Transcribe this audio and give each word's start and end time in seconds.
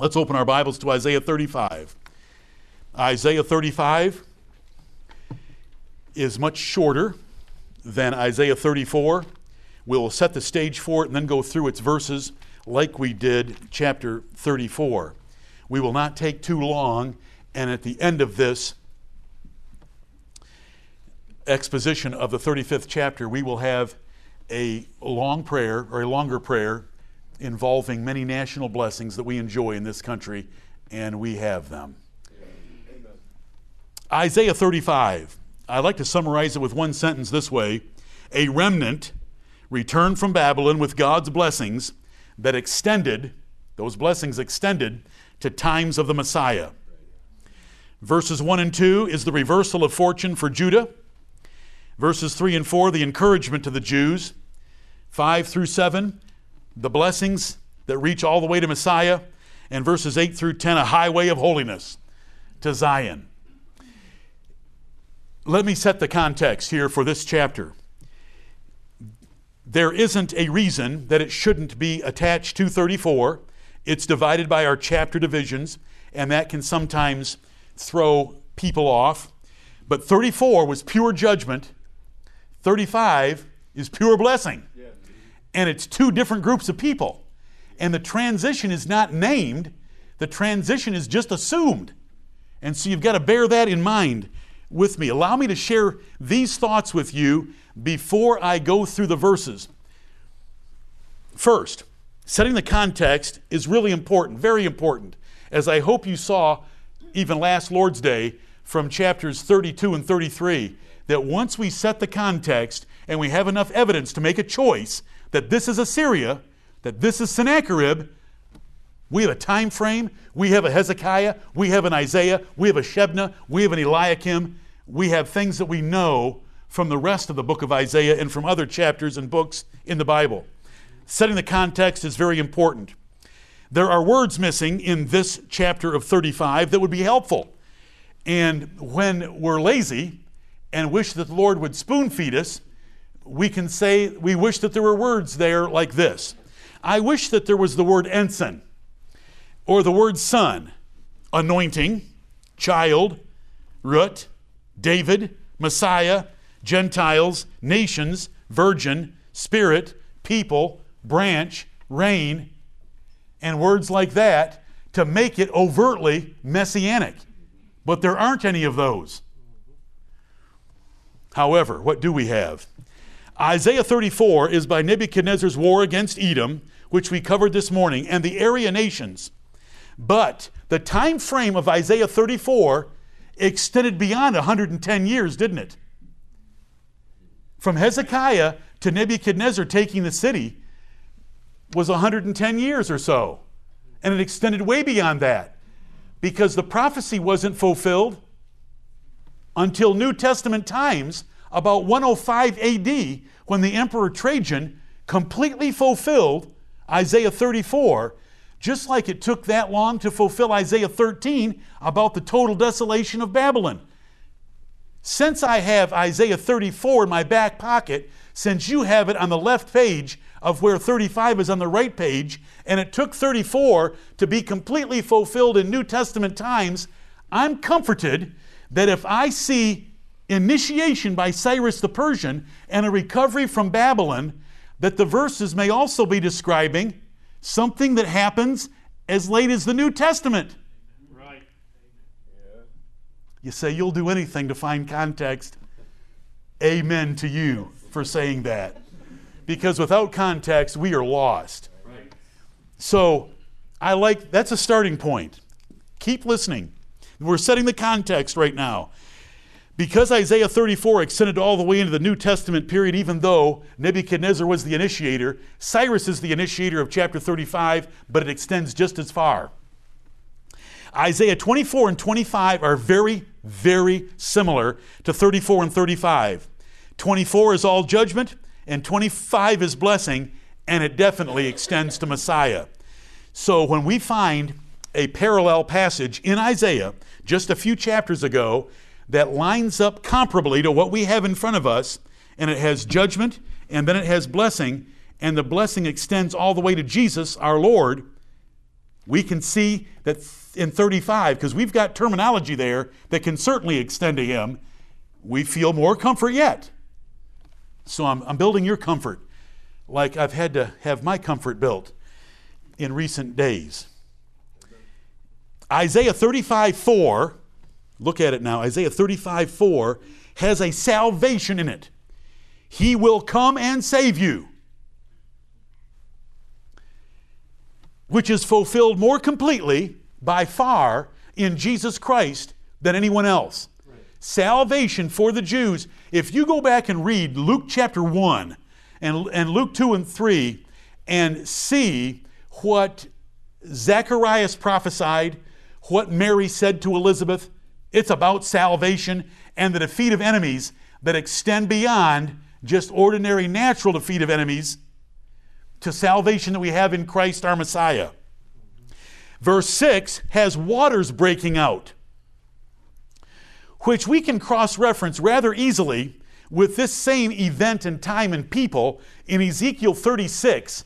Let's 0.00 0.14
open 0.14 0.36
our 0.36 0.44
Bibles 0.44 0.78
to 0.78 0.90
Isaiah 0.92 1.20
35. 1.20 1.96
Isaiah 2.96 3.42
35 3.42 4.22
is 6.14 6.38
much 6.38 6.56
shorter 6.56 7.16
than 7.84 8.14
Isaiah 8.14 8.54
34. 8.54 9.24
We'll 9.86 10.10
set 10.10 10.34
the 10.34 10.40
stage 10.40 10.78
for 10.78 11.02
it 11.02 11.08
and 11.08 11.16
then 11.16 11.26
go 11.26 11.42
through 11.42 11.66
its 11.66 11.80
verses 11.80 12.30
like 12.64 13.00
we 13.00 13.12
did 13.12 13.56
chapter 13.72 14.22
34. 14.36 15.14
We 15.68 15.80
will 15.80 15.92
not 15.92 16.16
take 16.16 16.42
too 16.42 16.60
long, 16.60 17.16
and 17.52 17.68
at 17.68 17.82
the 17.82 18.00
end 18.00 18.20
of 18.20 18.36
this 18.36 18.74
exposition 21.48 22.14
of 22.14 22.30
the 22.30 22.38
35th 22.38 22.86
chapter, 22.86 23.28
we 23.28 23.42
will 23.42 23.58
have 23.58 23.96
a 24.48 24.86
long 25.00 25.42
prayer 25.42 25.88
or 25.90 26.02
a 26.02 26.08
longer 26.08 26.38
prayer 26.38 26.84
involving 27.40 28.04
many 28.04 28.24
national 28.24 28.68
blessings 28.68 29.16
that 29.16 29.24
we 29.24 29.38
enjoy 29.38 29.72
in 29.72 29.84
this 29.84 30.02
country, 30.02 30.46
and 30.90 31.20
we 31.20 31.36
have 31.36 31.68
them. 31.68 31.96
Amen. 32.30 33.12
Isaiah 34.12 34.54
35. 34.54 35.36
I 35.68 35.80
like 35.80 35.96
to 35.98 36.04
summarize 36.04 36.56
it 36.56 36.60
with 36.60 36.74
one 36.74 36.92
sentence 36.92 37.30
this 37.30 37.52
way 37.52 37.82
A 38.32 38.48
remnant 38.48 39.12
returned 39.70 40.18
from 40.18 40.32
Babylon 40.32 40.78
with 40.78 40.96
God's 40.96 41.30
blessings 41.30 41.92
that 42.38 42.54
extended, 42.54 43.32
those 43.76 43.96
blessings 43.96 44.38
extended 44.38 45.02
to 45.40 45.50
times 45.50 45.98
of 45.98 46.06
the 46.06 46.14
Messiah. 46.14 46.70
Verses 48.00 48.40
1 48.40 48.60
and 48.60 48.72
2 48.72 49.08
is 49.10 49.24
the 49.24 49.32
reversal 49.32 49.82
of 49.84 49.92
fortune 49.92 50.36
for 50.36 50.48
Judah. 50.48 50.88
Verses 51.98 52.34
3 52.34 52.54
and 52.54 52.66
4, 52.66 52.92
the 52.92 53.02
encouragement 53.02 53.64
to 53.64 53.70
the 53.70 53.80
Jews. 53.80 54.34
5 55.10 55.48
through 55.48 55.66
7, 55.66 56.20
the 56.80 56.90
blessings 56.90 57.58
that 57.86 57.98
reach 57.98 58.22
all 58.22 58.40
the 58.40 58.46
way 58.46 58.60
to 58.60 58.66
Messiah. 58.66 59.20
And 59.70 59.84
verses 59.84 60.16
8 60.16 60.34
through 60.36 60.54
10, 60.54 60.78
a 60.78 60.84
highway 60.86 61.28
of 61.28 61.38
holiness 61.38 61.98
to 62.62 62.72
Zion. 62.72 63.28
Let 65.44 65.64
me 65.64 65.74
set 65.74 66.00
the 66.00 66.08
context 66.08 66.70
here 66.70 66.88
for 66.88 67.04
this 67.04 67.24
chapter. 67.24 67.74
There 69.66 69.92
isn't 69.92 70.32
a 70.34 70.48
reason 70.48 71.08
that 71.08 71.20
it 71.20 71.30
shouldn't 71.30 71.78
be 71.78 72.00
attached 72.00 72.56
to 72.56 72.68
34. 72.68 73.40
It's 73.84 74.06
divided 74.06 74.48
by 74.48 74.64
our 74.64 74.76
chapter 74.76 75.18
divisions, 75.18 75.78
and 76.12 76.30
that 76.30 76.48
can 76.48 76.62
sometimes 76.62 77.36
throw 77.76 78.36
people 78.56 78.86
off. 78.86 79.30
But 79.86 80.04
34 80.04 80.66
was 80.66 80.82
pure 80.82 81.12
judgment, 81.12 81.72
35 82.62 83.46
is 83.74 83.88
pure 83.88 84.16
blessing. 84.16 84.66
And 85.58 85.68
it's 85.68 85.88
two 85.88 86.12
different 86.12 86.44
groups 86.44 86.68
of 86.68 86.78
people. 86.78 87.24
And 87.80 87.92
the 87.92 87.98
transition 87.98 88.70
is 88.70 88.86
not 88.86 89.12
named, 89.12 89.72
the 90.18 90.28
transition 90.28 90.94
is 90.94 91.08
just 91.08 91.32
assumed. 91.32 91.92
And 92.62 92.76
so 92.76 92.88
you've 92.88 93.00
got 93.00 93.14
to 93.14 93.20
bear 93.20 93.48
that 93.48 93.68
in 93.68 93.82
mind 93.82 94.28
with 94.70 95.00
me. 95.00 95.08
Allow 95.08 95.34
me 95.34 95.48
to 95.48 95.56
share 95.56 95.96
these 96.20 96.58
thoughts 96.58 96.94
with 96.94 97.12
you 97.12 97.54
before 97.82 98.38
I 98.40 98.60
go 98.60 98.84
through 98.84 99.08
the 99.08 99.16
verses. 99.16 99.66
First, 101.34 101.82
setting 102.24 102.54
the 102.54 102.62
context 102.62 103.40
is 103.50 103.66
really 103.66 103.90
important, 103.90 104.38
very 104.38 104.64
important, 104.64 105.16
as 105.50 105.66
I 105.66 105.80
hope 105.80 106.06
you 106.06 106.14
saw 106.16 106.62
even 107.14 107.40
last 107.40 107.72
Lord's 107.72 108.00
Day 108.00 108.36
from 108.62 108.88
chapters 108.88 109.42
32 109.42 109.92
and 109.92 110.06
33, 110.06 110.76
that 111.08 111.24
once 111.24 111.58
we 111.58 111.68
set 111.68 111.98
the 111.98 112.06
context 112.06 112.86
and 113.08 113.18
we 113.18 113.30
have 113.30 113.48
enough 113.48 113.72
evidence 113.72 114.12
to 114.12 114.20
make 114.20 114.38
a 114.38 114.44
choice 114.44 115.02
that 115.30 115.50
this 115.50 115.68
is 115.68 115.78
Assyria, 115.78 116.42
that 116.82 117.00
this 117.00 117.20
is 117.20 117.30
Sennacherib, 117.30 118.08
we 119.10 119.22
have 119.22 119.30
a 119.30 119.36
time 119.36 119.70
frame, 119.70 120.10
we 120.34 120.50
have 120.50 120.64
a 120.64 120.70
Hezekiah, 120.70 121.36
we 121.54 121.70
have 121.70 121.84
an 121.84 121.92
Isaiah, 121.92 122.42
we 122.56 122.68
have 122.68 122.76
a 122.76 122.82
Shebna, 122.82 123.32
we 123.48 123.62
have 123.62 123.72
an 123.72 123.78
Eliakim, 123.78 124.58
we 124.86 125.08
have 125.10 125.28
things 125.28 125.58
that 125.58 125.66
we 125.66 125.80
know 125.80 126.42
from 126.68 126.88
the 126.88 126.98
rest 126.98 127.30
of 127.30 127.36
the 127.36 127.42
book 127.42 127.62
of 127.62 127.72
Isaiah 127.72 128.20
and 128.20 128.30
from 128.30 128.44
other 128.44 128.66
chapters 128.66 129.16
and 129.16 129.30
books 129.30 129.64
in 129.86 129.98
the 129.98 130.04
Bible. 130.04 130.46
Setting 131.06 131.36
the 131.36 131.42
context 131.42 132.04
is 132.04 132.16
very 132.16 132.38
important. 132.38 132.94
There 133.70 133.90
are 133.90 134.02
words 134.02 134.38
missing 134.38 134.80
in 134.80 135.08
this 135.08 135.40
chapter 135.48 135.94
of 135.94 136.04
35 136.04 136.70
that 136.70 136.80
would 136.80 136.90
be 136.90 137.02
helpful. 137.02 137.54
And 138.26 138.78
when 138.78 139.40
we're 139.40 139.60
lazy 139.60 140.20
and 140.72 140.92
wish 140.92 141.14
that 141.14 141.28
the 141.28 141.34
Lord 141.34 141.58
would 141.58 141.74
spoon 141.74 142.10
feed 142.10 142.34
us, 142.34 142.60
we 143.28 143.48
can 143.48 143.68
say 143.68 144.08
we 144.08 144.34
wish 144.34 144.58
that 144.58 144.72
there 144.72 144.82
were 144.82 144.94
words 144.94 145.36
there 145.36 145.68
like 145.68 145.92
this 145.92 146.34
I 146.82 147.00
wish 147.00 147.28
that 147.28 147.46
there 147.46 147.56
was 147.56 147.76
the 147.76 147.84
word 147.84 148.06
ensign 148.06 148.62
or 149.66 149.82
the 149.82 149.92
word 149.92 150.16
son, 150.16 150.72
anointing, 151.32 152.02
child, 152.56 153.20
root, 153.82 154.28
David, 154.80 155.36
Messiah, 155.58 156.24
Gentiles, 156.64 157.46
nations, 157.60 158.30
virgin, 158.48 159.16
spirit, 159.32 159.94
people, 160.22 160.80
branch, 161.04 161.68
reign, 161.88 162.50
and 163.42 163.60
words 163.60 163.90
like 163.90 164.12
that 164.14 164.64
to 164.92 165.04
make 165.04 165.38
it 165.38 165.50
overtly 165.50 166.34
messianic. 166.42 167.14
But 167.84 168.00
there 168.00 168.16
aren't 168.16 168.44
any 168.44 168.64
of 168.64 168.76
those. 168.76 169.22
However, 171.34 171.80
what 171.80 172.00
do 172.00 172.12
we 172.12 172.26
have? 172.26 172.66
Isaiah 173.40 173.84
34 173.84 174.50
is 174.50 174.66
by 174.66 174.82
Nebuchadnezzar's 174.82 175.56
war 175.56 175.82
against 175.82 176.18
Edom, 176.18 176.62
which 176.90 177.10
we 177.10 177.20
covered 177.20 177.52
this 177.52 177.70
morning, 177.70 178.08
and 178.08 178.24
the 178.24 178.38
area 178.38 178.72
nations. 178.72 179.30
But 179.96 180.50
the 180.68 180.78
time 180.78 181.18
frame 181.18 181.54
of 181.54 181.68
Isaiah 181.68 182.08
34 182.08 182.88
extended 183.36 183.98
beyond 183.98 184.34
110 184.34 185.06
years, 185.06 185.36
didn't 185.36 185.58
it? 185.58 185.76
From 187.58 187.76
Hezekiah 187.76 188.54
to 188.80 188.90
Nebuchadnezzar 188.90 189.64
taking 189.64 190.02
the 190.02 190.12
city 190.12 190.62
was 191.74 191.88
110 191.88 192.58
years 192.58 192.90
or 192.90 192.98
so. 192.98 193.40
And 194.02 194.14
it 194.14 194.20
extended 194.20 194.62
way 194.62 194.82
beyond 194.82 195.20
that 195.20 195.56
because 196.20 196.54
the 196.54 196.62
prophecy 196.62 197.18
wasn't 197.18 197.56
fulfilled 197.56 198.18
until 199.56 199.94
New 199.94 200.12
Testament 200.12 200.66
times, 200.66 201.24
about 201.50 201.84
105 201.84 202.58
AD, 202.58 203.20
when 203.46 203.60
the 203.60 203.74
Emperor 203.74 204.10
Trajan 204.10 204.80
completely 205.06 205.72
fulfilled 205.72 206.52
Isaiah 206.90 207.30
34, 207.30 208.14
just 208.60 208.88
like 208.88 209.08
it 209.08 209.22
took 209.22 209.44
that 209.46 209.70
long 209.70 209.98
to 210.00 210.10
fulfill 210.10 210.52
Isaiah 210.52 210.88
13 210.88 211.62
about 211.80 212.14
the 212.14 212.20
total 212.20 212.54
desolation 212.54 213.22
of 213.22 213.32
Babylon. 213.32 213.80
Since 215.00 215.42
I 215.42 215.58
have 215.58 215.92
Isaiah 215.92 216.36
34 216.36 217.04
in 217.04 217.08
my 217.08 217.22
back 217.22 217.58
pocket, 217.58 218.10
since 218.34 218.68
you 218.68 218.82
have 218.82 219.08
it 219.08 219.16
on 219.16 219.28
the 219.28 219.38
left 219.38 219.72
page 219.72 220.18
of 220.42 220.60
where 220.60 220.78
35 220.78 221.40
is 221.40 221.50
on 221.50 221.58
the 221.58 221.66
right 221.66 221.96
page, 221.96 222.40
and 222.66 222.78
it 222.78 222.92
took 222.92 223.14
34 223.14 223.96
to 224.18 224.26
be 224.26 224.42
completely 224.42 225.00
fulfilled 225.00 225.56
in 225.56 225.70
New 225.70 225.84
Testament 225.84 226.36
times, 226.36 226.88
I'm 227.32 227.58
comforted 227.58 228.34
that 228.70 228.88
if 228.88 229.06
I 229.06 229.30
see 229.30 229.87
initiation 230.28 231.14
by 231.14 231.30
Cyrus 231.30 231.80
the 231.80 231.88
Persian 231.88 232.46
and 232.68 232.84
a 232.86 232.90
recovery 232.90 233.46
from 233.46 233.70
Babylon, 233.70 234.40
that 234.80 234.96
the 234.96 235.04
verses 235.04 235.54
may 235.54 235.70
also 235.70 236.06
be 236.06 236.20
describing 236.20 237.00
something 237.40 237.94
that 237.96 238.06
happens 238.06 238.68
as 239.08 239.28
late 239.30 239.50
as 239.50 239.64
the 239.64 239.74
New 239.74 239.90
Testament. 239.90 240.56
Right. 241.10 241.42
You 243.42 243.50
say 243.50 243.70
you'll 243.70 243.90
do 243.90 244.08
anything 244.08 244.48
to 244.48 244.54
find 244.54 244.88
context. 244.88 245.56
Amen 246.62 247.16
to 247.16 247.28
you 247.28 247.72
for 247.90 248.04
saying 248.04 248.42
that. 248.42 248.76
Because 249.46 249.78
without 249.78 250.12
context, 250.12 250.76
we 250.76 250.94
are 250.94 251.04
lost. 251.04 251.70
So 252.78 253.30
I 253.80 253.94
like 253.94 254.30
that's 254.30 254.52
a 254.52 254.56
starting 254.56 254.96
point. 254.96 255.40
Keep 255.98 256.24
listening. 256.24 256.72
We're 257.18 257.38
setting 257.38 257.64
the 257.64 257.72
context 257.72 258.36
right 258.36 258.54
now. 258.54 258.90
Because 259.78 260.10
Isaiah 260.10 260.48
34 260.48 261.02
extended 261.02 261.38
all 261.38 261.56
the 261.56 261.62
way 261.62 261.78
into 261.78 261.92
the 261.92 262.00
New 262.00 262.16
Testament 262.16 262.66
period, 262.66 262.96
even 262.96 263.20
though 263.20 263.62
Nebuchadnezzar 263.78 264.44
was 264.44 264.64
the 264.64 264.74
initiator, 264.74 265.38
Cyrus 265.60 266.08
is 266.08 266.20
the 266.20 266.32
initiator 266.32 266.80
of 266.80 266.90
chapter 266.90 267.20
35, 267.20 267.86
but 268.10 268.24
it 268.24 268.28
extends 268.28 268.74
just 268.74 268.98
as 268.98 269.12
far. 269.12 269.52
Isaiah 270.96 271.36
24 271.36 271.90
and 271.90 271.96
25 271.98 272.64
are 272.64 272.74
very, 272.74 273.24
very 273.44 274.08
similar 274.16 274.78
to 275.04 275.12
34 275.12 275.62
and 275.62 275.72
35. 275.72 276.48
24 276.96 277.54
is 277.54 277.64
all 277.64 277.84
judgment, 277.84 278.34
and 278.66 278.84
25 278.84 279.62
is 279.62 279.76
blessing, 279.76 280.32
and 280.66 280.82
it 280.82 280.96
definitely 280.96 281.46
extends 281.46 281.98
to 281.98 282.06
Messiah. 282.06 282.66
So 283.32 283.62
when 283.62 283.84
we 283.84 284.00
find 284.00 284.58
a 284.92 285.06
parallel 285.06 285.62
passage 285.62 286.20
in 286.24 286.36
Isaiah 286.36 286.94
just 287.24 287.48
a 287.48 287.54
few 287.54 287.76
chapters 287.76 288.24
ago 288.24 288.68
that 289.08 289.32
lines 289.32 289.80
up 289.80 290.02
comparably 290.02 290.62
to 290.62 290.70
what 290.70 290.90
we 290.90 291.04
have 291.04 291.24
in 291.24 291.34
front 291.34 291.56
of 291.56 291.66
us, 291.66 291.98
and 292.36 292.50
it 292.50 292.58
has 292.58 292.84
judgment, 292.84 293.38
and 293.70 293.88
then 293.88 293.96
it 293.96 294.04
has 294.04 294.26
blessing, 294.26 294.86
and 295.20 295.36
the 295.36 295.42
blessing 295.42 295.86
extends 295.86 296.34
all 296.34 296.54
the 296.54 296.60
way 296.60 296.74
to 296.74 296.82
Jesus, 296.82 297.36
our 297.36 297.58
Lord, 297.58 298.08
we 299.06 299.22
can 299.22 299.40
see 299.40 299.88
that 300.04 300.18
in 300.54 300.70
35, 300.70 301.36
because 301.36 301.54
we've 301.54 301.72
got 301.72 301.94
terminology 301.94 302.54
there 302.54 302.90
that 303.08 303.22
can 303.22 303.36
certainly 303.36 303.78
extend 303.78 304.18
to 304.18 304.24
him, 304.24 304.58
we 305.24 305.44
feel 305.44 305.72
more 305.72 305.96
comfort 305.96 306.30
yet. 306.30 306.70
So 307.86 308.04
I'm, 308.04 308.22
I'm 308.24 308.36
building 308.36 308.64
your 308.64 308.76
comfort 308.76 309.20
like 309.88 310.16
I've 310.16 310.34
had 310.34 310.52
to 310.54 310.74
have 310.82 311.02
my 311.02 311.16
comfort 311.16 311.58
built 311.58 311.92
in 312.76 312.92
recent 312.92 313.34
days. 313.34 313.86
Isaiah 315.72 316.12
35 316.12 316.76
4, 316.76 317.36
look 317.98 318.20
at 318.20 318.34
it 318.34 318.42
now. 318.42 318.62
Isaiah 318.62 318.90
35 318.90 319.50
4 319.50 320.00
has 320.36 320.60
a 320.60 320.70
salvation 320.70 321.58
in 321.58 321.68
it. 321.68 321.90
He 322.68 322.94
will 322.94 323.20
come 323.20 323.56
and 323.56 323.82
save 323.82 324.18
you, 324.18 324.48
which 328.08 328.30
is 328.30 328.44
fulfilled 328.44 328.98
more 328.98 329.18
completely 329.18 329.96
by 330.20 330.44
far 330.44 331.08
in 331.36 331.56
Jesus 331.56 331.98
Christ 331.98 332.54
than 332.80 332.94
anyone 332.94 333.24
else. 333.24 333.68
Right. 333.86 333.98
Salvation 334.20 335.08
for 335.08 335.32
the 335.32 335.42
Jews. 335.42 335.88
If 336.12 336.34
you 336.34 336.44
go 336.44 336.60
back 336.60 336.88
and 336.88 337.04
read 337.04 337.36
Luke 337.36 337.64
chapter 337.68 338.02
1 338.02 338.56
and, 339.00 339.28
and 339.32 339.50
Luke 339.50 339.74
2 339.74 339.94
and 339.94 340.06
3 340.06 340.64
and 341.06 341.48
see 341.48 342.24
what 342.62 343.06
Zacharias 343.66 344.56
prophesied, 344.56 345.38
what 345.84 346.10
Mary 346.10 346.48
said 346.48 346.82
to 346.82 346.94
Elizabeth, 346.94 347.50
it's 347.92 348.10
about 348.10 348.44
salvation 348.44 349.30
and 349.56 349.74
the 349.74 349.78
defeat 349.78 350.12
of 350.12 350.20
enemies 350.20 350.72
that 351.02 351.16
extend 351.16 351.68
beyond 351.68 352.38
just 352.64 352.90
ordinary 352.92 353.48
natural 353.48 353.92
defeat 353.92 354.22
of 354.22 354.30
enemies 354.30 354.78
to 355.80 355.92
salvation 355.92 356.52
that 356.52 356.60
we 356.60 356.70
have 356.70 356.92
in 356.92 357.06
Christ 357.06 357.44
our 357.44 357.56
Messiah. 357.56 358.10
Verse 359.40 359.68
6 359.68 360.22
has 360.30 360.56
waters 360.56 361.12
breaking 361.12 361.56
out, 361.56 361.92
which 363.82 364.08
we 364.08 364.20
can 364.20 364.40
cross 364.40 364.76
reference 364.76 365.20
rather 365.20 365.54
easily 365.54 366.20
with 366.50 366.76
this 366.76 366.92
same 366.92 367.30
event 367.30 367.84
and 367.84 368.02
time 368.02 368.32
and 368.32 368.50
people 368.50 369.00
in 369.26 369.40
Ezekiel 369.40 369.94
36, 369.94 370.84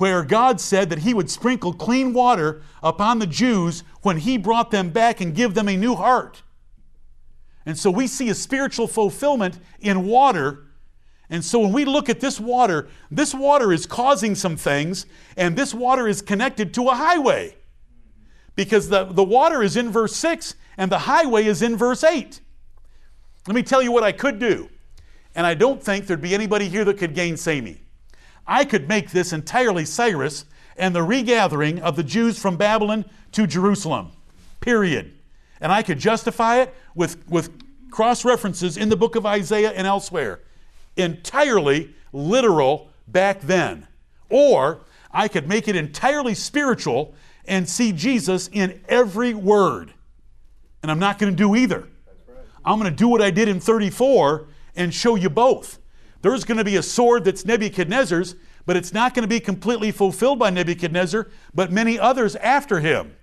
where 0.00 0.24
God 0.24 0.62
said 0.62 0.88
that 0.88 1.00
He 1.00 1.12
would 1.12 1.30
sprinkle 1.30 1.74
clean 1.74 2.14
water 2.14 2.62
upon 2.82 3.18
the 3.18 3.26
Jews 3.26 3.84
when 4.00 4.16
He 4.16 4.38
brought 4.38 4.70
them 4.70 4.88
back 4.88 5.20
and 5.20 5.34
give 5.34 5.52
them 5.52 5.68
a 5.68 5.76
new 5.76 5.94
heart. 5.94 6.42
And 7.66 7.78
so 7.78 7.90
we 7.90 8.06
see 8.06 8.30
a 8.30 8.34
spiritual 8.34 8.86
fulfillment 8.86 9.60
in 9.78 10.06
water. 10.06 10.68
And 11.28 11.44
so 11.44 11.60
when 11.60 11.74
we 11.74 11.84
look 11.84 12.08
at 12.08 12.20
this 12.20 12.40
water, 12.40 12.88
this 13.10 13.34
water 13.34 13.74
is 13.74 13.84
causing 13.84 14.34
some 14.34 14.56
things, 14.56 15.04
and 15.36 15.54
this 15.54 15.74
water 15.74 16.08
is 16.08 16.22
connected 16.22 16.72
to 16.74 16.88
a 16.88 16.94
highway 16.94 17.56
because 18.56 18.88
the, 18.88 19.04
the 19.04 19.22
water 19.22 19.62
is 19.62 19.76
in 19.76 19.90
verse 19.90 20.16
6 20.16 20.54
and 20.78 20.90
the 20.90 21.00
highway 21.00 21.44
is 21.44 21.60
in 21.60 21.76
verse 21.76 22.02
8. 22.02 22.40
Let 23.46 23.54
me 23.54 23.62
tell 23.62 23.82
you 23.82 23.92
what 23.92 24.02
I 24.02 24.12
could 24.12 24.38
do, 24.38 24.70
and 25.34 25.46
I 25.46 25.52
don't 25.52 25.82
think 25.82 26.06
there'd 26.06 26.22
be 26.22 26.34
anybody 26.34 26.68
here 26.68 26.86
that 26.86 26.96
could 26.96 27.14
gainsay 27.14 27.60
me. 27.60 27.82
I 28.50 28.64
could 28.64 28.88
make 28.88 29.12
this 29.12 29.32
entirely 29.32 29.84
Cyrus 29.84 30.44
and 30.76 30.92
the 30.92 31.04
regathering 31.04 31.78
of 31.78 31.94
the 31.94 32.02
Jews 32.02 32.36
from 32.36 32.56
Babylon 32.56 33.04
to 33.30 33.46
Jerusalem, 33.46 34.10
period. 34.60 35.12
And 35.60 35.70
I 35.70 35.84
could 35.84 36.00
justify 36.00 36.62
it 36.62 36.74
with, 36.96 37.28
with 37.28 37.50
cross 37.92 38.24
references 38.24 38.76
in 38.76 38.88
the 38.88 38.96
book 38.96 39.14
of 39.14 39.24
Isaiah 39.24 39.70
and 39.70 39.86
elsewhere. 39.86 40.40
Entirely 40.96 41.94
literal 42.12 42.90
back 43.06 43.40
then. 43.42 43.86
Or 44.28 44.80
I 45.12 45.28
could 45.28 45.48
make 45.48 45.68
it 45.68 45.76
entirely 45.76 46.34
spiritual 46.34 47.14
and 47.44 47.68
see 47.68 47.92
Jesus 47.92 48.48
in 48.52 48.80
every 48.88 49.32
word. 49.32 49.94
And 50.82 50.90
I'm 50.90 50.98
not 50.98 51.20
going 51.20 51.32
to 51.32 51.36
do 51.36 51.54
either. 51.54 51.80
Right. 51.80 52.38
I'm 52.64 52.80
going 52.80 52.90
to 52.90 52.96
do 52.96 53.06
what 53.06 53.22
I 53.22 53.30
did 53.30 53.46
in 53.46 53.60
34 53.60 54.48
and 54.74 54.92
show 54.92 55.14
you 55.14 55.30
both. 55.30 55.79
There's 56.22 56.44
going 56.44 56.58
to 56.58 56.64
be 56.64 56.76
a 56.76 56.82
sword 56.82 57.24
that's 57.24 57.44
Nebuchadnezzar's, 57.44 58.36
but 58.66 58.76
it's 58.76 58.92
not 58.92 59.14
going 59.14 59.22
to 59.22 59.28
be 59.28 59.40
completely 59.40 59.90
fulfilled 59.90 60.38
by 60.38 60.50
Nebuchadnezzar, 60.50 61.28
but 61.54 61.72
many 61.72 61.98
others 61.98 62.36
after 62.36 62.80
him. 62.80 63.16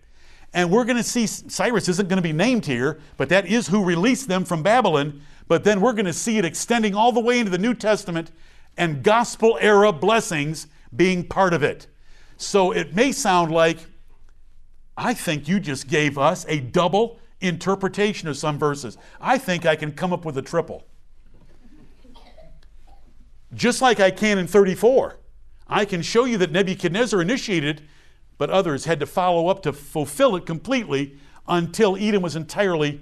And 0.53 0.71
we're 0.71 0.85
going 0.85 0.97
to 0.97 1.03
see 1.03 1.27
Cyrus 1.27 1.89
isn't 1.89 2.09
going 2.09 2.17
to 2.17 2.23
be 2.23 2.33
named 2.33 2.65
here, 2.65 2.99
but 3.17 3.29
that 3.29 3.45
is 3.45 3.67
who 3.67 3.83
released 3.83 4.27
them 4.27 4.45
from 4.45 4.63
Babylon. 4.63 5.21
But 5.47 5.63
then 5.63 5.81
we're 5.81 5.94
going 5.94 6.05
to 6.05 6.13
see 6.13 6.38
it 6.38 6.45
extending 6.45 6.95
all 6.95 7.11
the 7.11 7.19
way 7.19 7.39
into 7.39 7.51
the 7.51 7.57
New 7.57 7.73
Testament 7.73 8.31
and 8.77 9.03
gospel 9.03 9.57
era 9.61 9.91
blessings 9.91 10.67
being 10.95 11.23
part 11.23 11.53
of 11.53 11.63
it. 11.63 11.88
So 12.38 12.71
it 12.71 12.95
may 12.95 13.11
sound 13.11 13.51
like 13.51 13.79
I 14.95 15.13
think 15.13 15.47
you 15.47 15.59
just 15.59 15.88
gave 15.88 16.17
us 16.17 16.45
a 16.47 16.59
double 16.59 17.19
interpretation 17.39 18.27
of 18.27 18.38
some 18.38 18.57
verses. 18.57 18.97
I 19.21 19.38
think 19.38 19.65
I 19.65 19.75
can 19.75 19.91
come 19.91 20.11
up 20.11 20.25
with 20.25 20.38
a 20.38 20.41
triple. 20.41 20.85
Just 23.53 23.81
like 23.81 23.99
I 23.99 24.11
can 24.11 24.38
in 24.38 24.47
34. 24.47 25.17
I 25.67 25.85
can 25.85 26.01
show 26.01 26.25
you 26.25 26.38
that 26.38 26.51
Nebuchadnezzar 26.51 27.21
initiated, 27.21 27.81
but 28.38 28.49
others 28.49 28.85
had 28.85 28.99
to 28.99 29.05
follow 29.05 29.47
up 29.47 29.61
to 29.63 29.73
fulfill 29.73 30.35
it 30.35 30.45
completely 30.45 31.17
until 31.47 31.95
Edom 31.97 32.21
was 32.21 32.35
entirely 32.35 33.01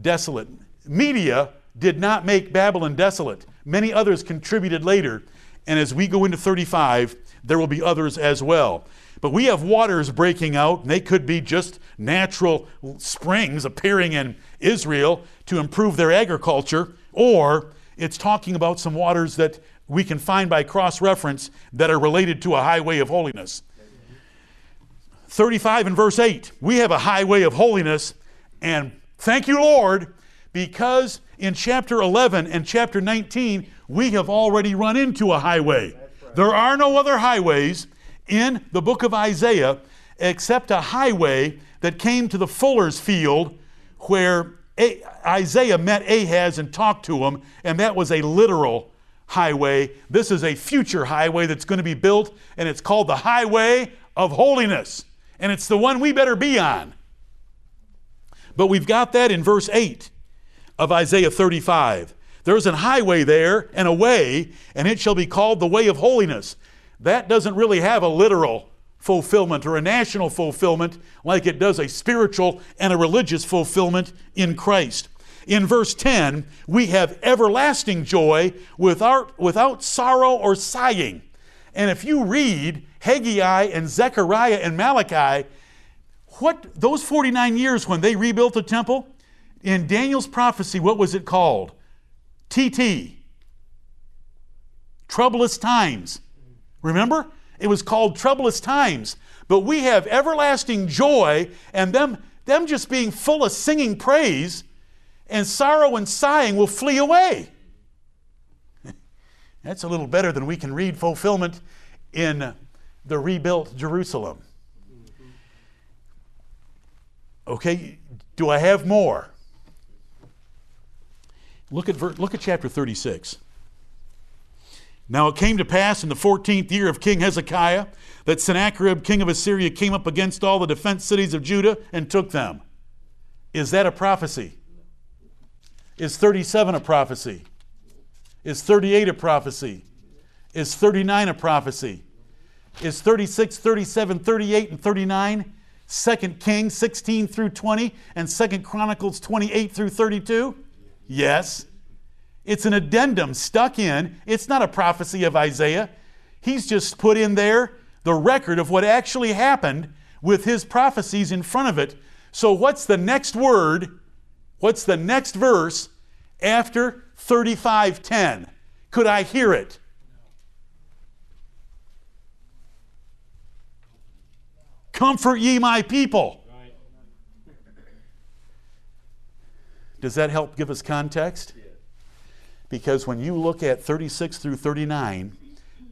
desolate. 0.00 0.48
Media 0.86 1.50
did 1.78 1.98
not 1.98 2.24
make 2.24 2.52
Babylon 2.52 2.94
desolate. 2.94 3.46
Many 3.64 3.92
others 3.92 4.22
contributed 4.22 4.84
later. 4.84 5.22
And 5.66 5.78
as 5.78 5.94
we 5.94 6.08
go 6.08 6.24
into 6.24 6.36
35, 6.36 7.16
there 7.44 7.58
will 7.58 7.66
be 7.66 7.82
others 7.82 8.18
as 8.18 8.42
well. 8.42 8.84
But 9.20 9.32
we 9.32 9.44
have 9.44 9.62
waters 9.62 10.10
breaking 10.10 10.56
out, 10.56 10.82
and 10.82 10.90
they 10.90 11.00
could 11.00 11.26
be 11.26 11.40
just 11.40 11.78
natural 11.98 12.66
springs 12.98 13.64
appearing 13.64 14.14
in 14.14 14.36
Israel 14.60 15.24
to 15.46 15.58
improve 15.58 15.96
their 15.96 16.10
agriculture, 16.10 16.94
or 17.12 17.72
it's 17.96 18.16
talking 18.16 18.54
about 18.54 18.80
some 18.80 18.94
waters 18.94 19.36
that 19.36 19.60
we 19.90 20.04
can 20.04 20.20
find 20.20 20.48
by 20.48 20.62
cross 20.62 21.00
reference 21.00 21.50
that 21.72 21.90
are 21.90 21.98
related 21.98 22.40
to 22.40 22.54
a 22.54 22.62
highway 22.62 23.00
of 23.00 23.08
holiness. 23.08 23.64
35 25.26 25.88
and 25.88 25.96
verse 25.96 26.20
8, 26.20 26.52
we 26.60 26.76
have 26.76 26.92
a 26.92 26.98
highway 26.98 27.42
of 27.42 27.54
holiness, 27.54 28.14
and 28.62 28.92
thank 29.18 29.48
you, 29.48 29.60
Lord, 29.60 30.14
because 30.52 31.20
in 31.38 31.54
chapter 31.54 32.00
11 32.00 32.46
and 32.46 32.64
chapter 32.64 33.00
19, 33.00 33.66
we 33.88 34.12
have 34.12 34.30
already 34.30 34.76
run 34.76 34.96
into 34.96 35.32
a 35.32 35.40
highway. 35.40 35.92
There 36.36 36.54
are 36.54 36.76
no 36.76 36.96
other 36.96 37.18
highways 37.18 37.88
in 38.28 38.64
the 38.70 38.80
book 38.80 39.02
of 39.02 39.12
Isaiah 39.12 39.78
except 40.20 40.70
a 40.70 40.80
highway 40.80 41.58
that 41.80 41.98
came 41.98 42.28
to 42.28 42.38
the 42.38 42.46
fuller's 42.46 43.00
field 43.00 43.58
where 43.98 44.52
Isaiah 45.26 45.78
met 45.78 46.08
Ahaz 46.08 46.60
and 46.60 46.72
talked 46.72 47.06
to 47.06 47.24
him, 47.24 47.42
and 47.64 47.80
that 47.80 47.96
was 47.96 48.12
a 48.12 48.22
literal 48.22 48.92
highway. 49.30 49.90
This 50.08 50.30
is 50.30 50.44
a 50.44 50.54
future 50.54 51.06
highway 51.06 51.46
that's 51.46 51.64
going 51.64 51.78
to 51.78 51.82
be 51.82 51.94
built, 51.94 52.36
and 52.56 52.68
it's 52.68 52.80
called 52.80 53.06
the 53.06 53.16
Highway 53.16 53.92
of 54.16 54.32
Holiness. 54.32 55.04
And 55.38 55.50
it's 55.50 55.68
the 55.68 55.78
one 55.78 56.00
we 56.00 56.12
better 56.12 56.36
be 56.36 56.58
on. 56.58 56.94
But 58.56 58.66
we've 58.66 58.86
got 58.86 59.12
that 59.12 59.30
in 59.30 59.42
verse 59.42 59.68
8 59.72 60.10
of 60.78 60.92
Isaiah 60.92 61.30
35. 61.30 62.14
There's 62.44 62.66
an 62.66 62.74
highway 62.74 63.22
there 63.22 63.70
and 63.72 63.86
a 63.86 63.92
way, 63.92 64.50
and 64.74 64.88
it 64.88 64.98
shall 64.98 65.14
be 65.14 65.26
called 65.26 65.60
the 65.60 65.66
way 65.66 65.86
of 65.88 65.98
holiness 65.98 66.56
that 67.00 67.28
doesn't 67.28 67.54
really 67.54 67.80
have 67.80 68.02
a 68.02 68.08
literal 68.08 68.68
fulfillment 68.98 69.64
or 69.64 69.76
a 69.76 69.80
national 69.80 70.28
fulfillment 70.28 70.98
like 71.24 71.46
it 71.46 71.58
does 71.58 71.78
a 71.78 71.88
spiritual 71.88 72.60
and 72.78 72.92
a 72.92 72.96
religious 72.96 73.44
fulfillment 73.44 74.12
in 74.34 74.54
Christ. 74.54 75.08
In 75.50 75.66
verse 75.66 75.94
10, 75.94 76.46
we 76.68 76.86
have 76.86 77.18
everlasting 77.24 78.04
joy 78.04 78.52
without, 78.78 79.36
without 79.36 79.82
sorrow 79.82 80.30
or 80.36 80.54
sighing. 80.54 81.22
And 81.74 81.90
if 81.90 82.04
you 82.04 82.22
read 82.22 82.86
Haggai 83.00 83.64
and 83.64 83.88
Zechariah 83.88 84.60
and 84.62 84.76
Malachi, 84.76 85.48
what 86.38 86.72
those 86.76 87.02
49 87.02 87.56
years 87.56 87.88
when 87.88 88.00
they 88.00 88.14
rebuilt 88.14 88.54
the 88.54 88.62
temple, 88.62 89.08
in 89.64 89.88
Daniel's 89.88 90.28
prophecy, 90.28 90.78
what 90.78 90.98
was 90.98 91.16
it 91.16 91.24
called? 91.24 91.72
TT. 92.48 93.16
Troublous 95.08 95.58
times. 95.58 96.20
Remember? 96.80 97.26
It 97.58 97.66
was 97.66 97.82
called 97.82 98.14
troublous 98.14 98.60
times. 98.60 99.16
But 99.48 99.60
we 99.60 99.80
have 99.80 100.06
everlasting 100.06 100.86
joy, 100.86 101.50
and 101.72 101.92
them, 101.92 102.18
them 102.44 102.68
just 102.68 102.88
being 102.88 103.10
full 103.10 103.44
of 103.44 103.50
singing 103.50 103.96
praise, 103.96 104.62
and 105.30 105.46
sorrow 105.46 105.96
and 105.96 106.08
sighing 106.08 106.56
will 106.56 106.66
flee 106.66 106.98
away. 106.98 107.48
That's 109.64 109.84
a 109.84 109.88
little 109.88 110.06
better 110.06 110.32
than 110.32 110.46
we 110.46 110.56
can 110.56 110.74
read 110.74 110.96
fulfillment 110.96 111.60
in 112.12 112.54
the 113.04 113.18
rebuilt 113.18 113.76
Jerusalem. 113.76 114.42
Okay, 117.46 117.98
do 118.36 118.50
I 118.50 118.58
have 118.58 118.86
more? 118.86 119.30
Look 121.70 121.88
at, 121.88 122.00
look 122.18 122.34
at 122.34 122.40
chapter 122.40 122.68
36. 122.68 123.38
Now 125.08 125.26
it 125.28 125.36
came 125.36 125.56
to 125.58 125.64
pass 125.64 126.04
in 126.04 126.08
the 126.08 126.14
14th 126.14 126.70
year 126.70 126.88
of 126.88 127.00
King 127.00 127.20
Hezekiah 127.20 127.86
that 128.26 128.40
Sennacherib, 128.40 129.02
king 129.02 129.22
of 129.22 129.28
Assyria, 129.28 129.70
came 129.70 129.92
up 129.92 130.06
against 130.06 130.44
all 130.44 130.60
the 130.60 130.66
defense 130.66 131.04
cities 131.04 131.34
of 131.34 131.42
Judah 131.42 131.78
and 131.92 132.08
took 132.08 132.30
them. 132.30 132.62
Is 133.52 133.72
that 133.72 133.86
a 133.86 133.92
prophecy? 133.92 134.59
Is 136.00 136.16
37 136.16 136.76
a 136.76 136.80
prophecy? 136.80 137.42
Is 138.42 138.62
38 138.62 139.08
a 139.08 139.12
prophecy? 139.12 139.84
Is 140.54 140.74
39 140.74 141.28
a 141.28 141.34
prophecy? 141.34 142.02
Is 142.80 143.02
36, 143.02 143.58
37, 143.58 144.18
38, 144.18 144.70
and 144.70 144.80
39 144.80 145.52
2 145.86 146.16
Kings 146.40 146.72
16 146.72 147.26
through 147.26 147.50
20 147.50 147.94
and 148.14 148.26
2 148.26 148.60
Chronicles 148.60 149.20
28 149.20 149.72
through 149.72 149.90
32? 149.90 150.56
Yes. 151.06 151.66
It's 152.46 152.64
an 152.64 152.72
addendum 152.72 153.34
stuck 153.34 153.78
in. 153.78 154.16
It's 154.24 154.48
not 154.48 154.62
a 154.62 154.68
prophecy 154.68 155.24
of 155.24 155.36
Isaiah. 155.36 155.90
He's 156.40 156.66
just 156.66 156.96
put 156.96 157.18
in 157.18 157.34
there 157.34 157.74
the 158.04 158.14
record 158.14 158.58
of 158.58 158.70
what 158.70 158.84
actually 158.84 159.34
happened 159.34 159.92
with 160.22 160.46
his 160.46 160.64
prophecies 160.64 161.30
in 161.30 161.42
front 161.42 161.68
of 161.68 161.78
it. 161.78 161.94
So, 162.32 162.54
what's 162.54 162.86
the 162.86 162.96
next 162.96 163.36
word? 163.36 163.99
What's 164.60 164.84
the 164.84 164.96
next 164.96 165.34
verse 165.34 165.88
after 166.40 167.04
35:10? 167.16 168.48
Could 168.90 169.06
I 169.06 169.22
hear 169.22 169.52
it? 169.52 169.78
Comfort 174.92 175.36
ye 175.36 175.58
my 175.58 175.82
people. 175.82 176.44
Does 180.00 180.14
that 180.14 180.30
help 180.30 180.56
give 180.56 180.70
us 180.70 180.82
context? 180.82 181.52
Because 182.68 183.06
when 183.06 183.18
you 183.18 183.34
look 183.34 183.62
at 183.62 183.82
36 183.82 184.38
through 184.38 184.56
39, 184.56 185.36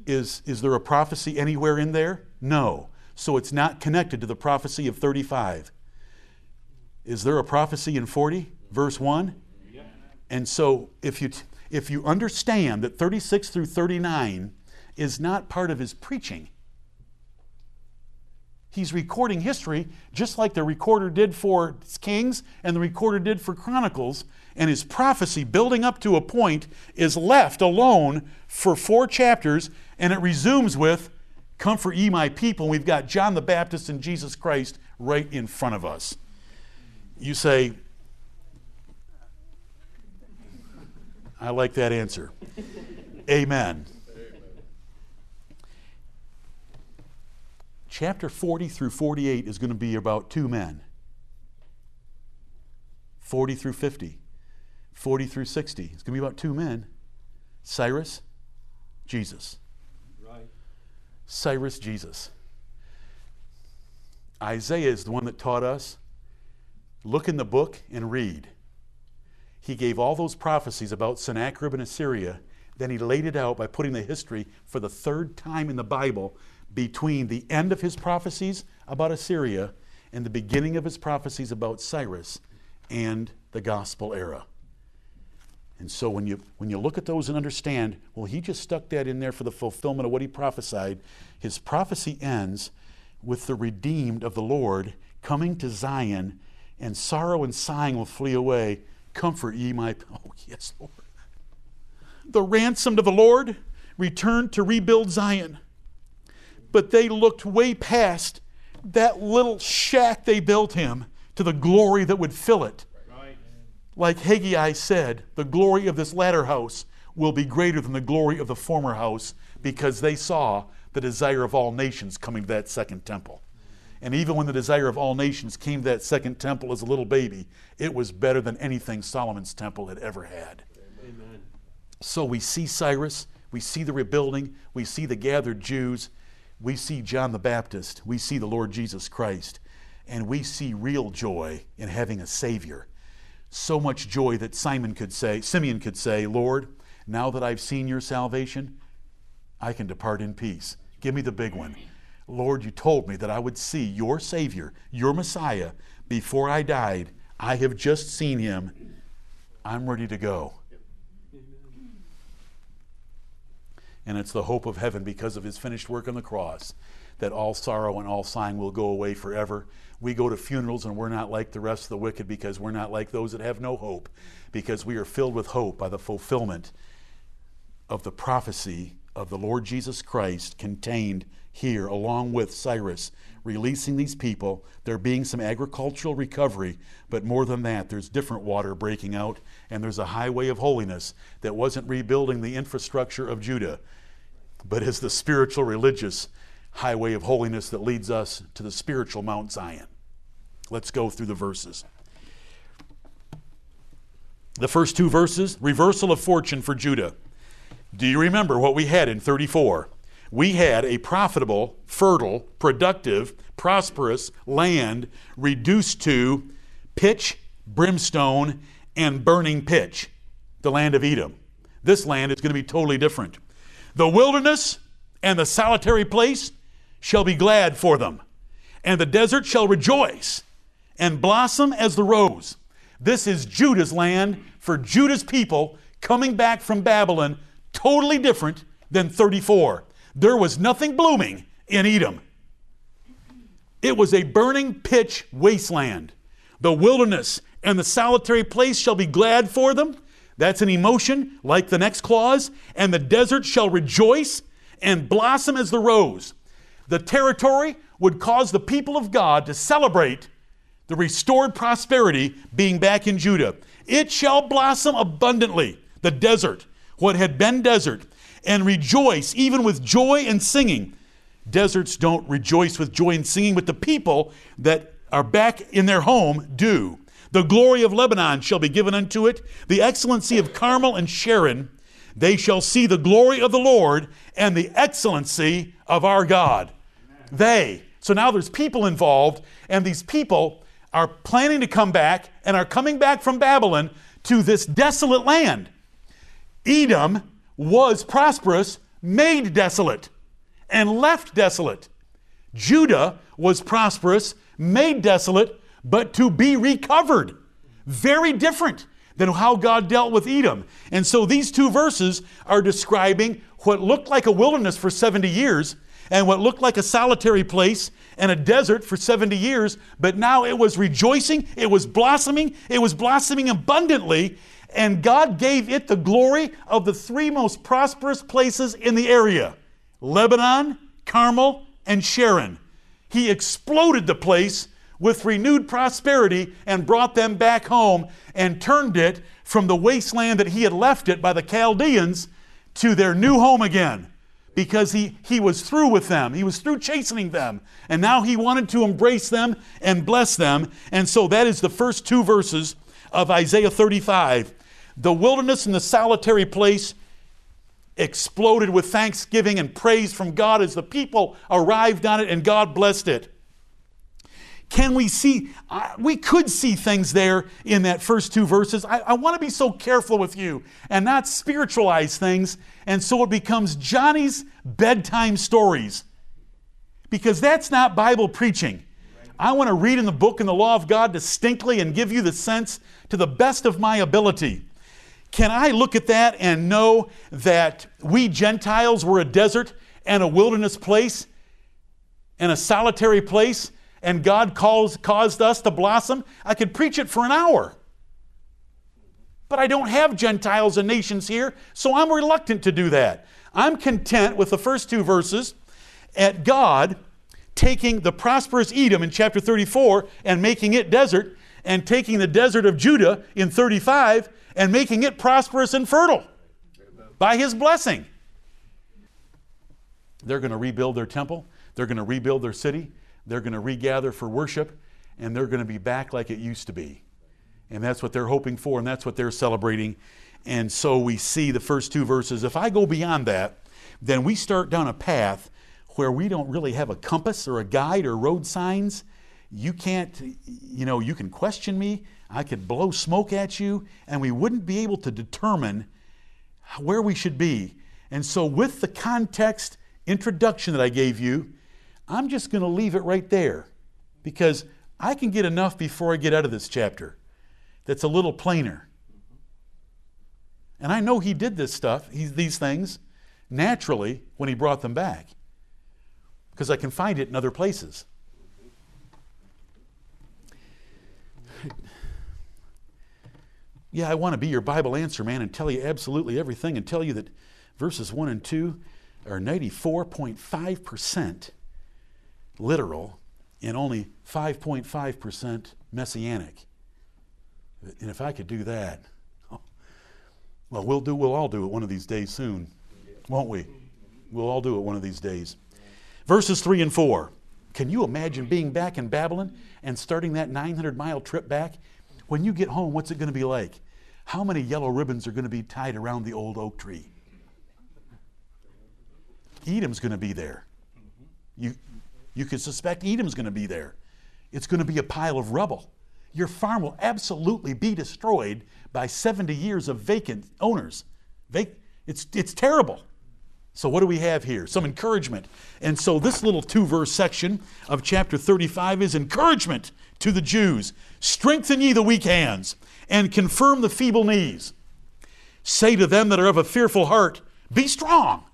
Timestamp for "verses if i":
432.04-432.70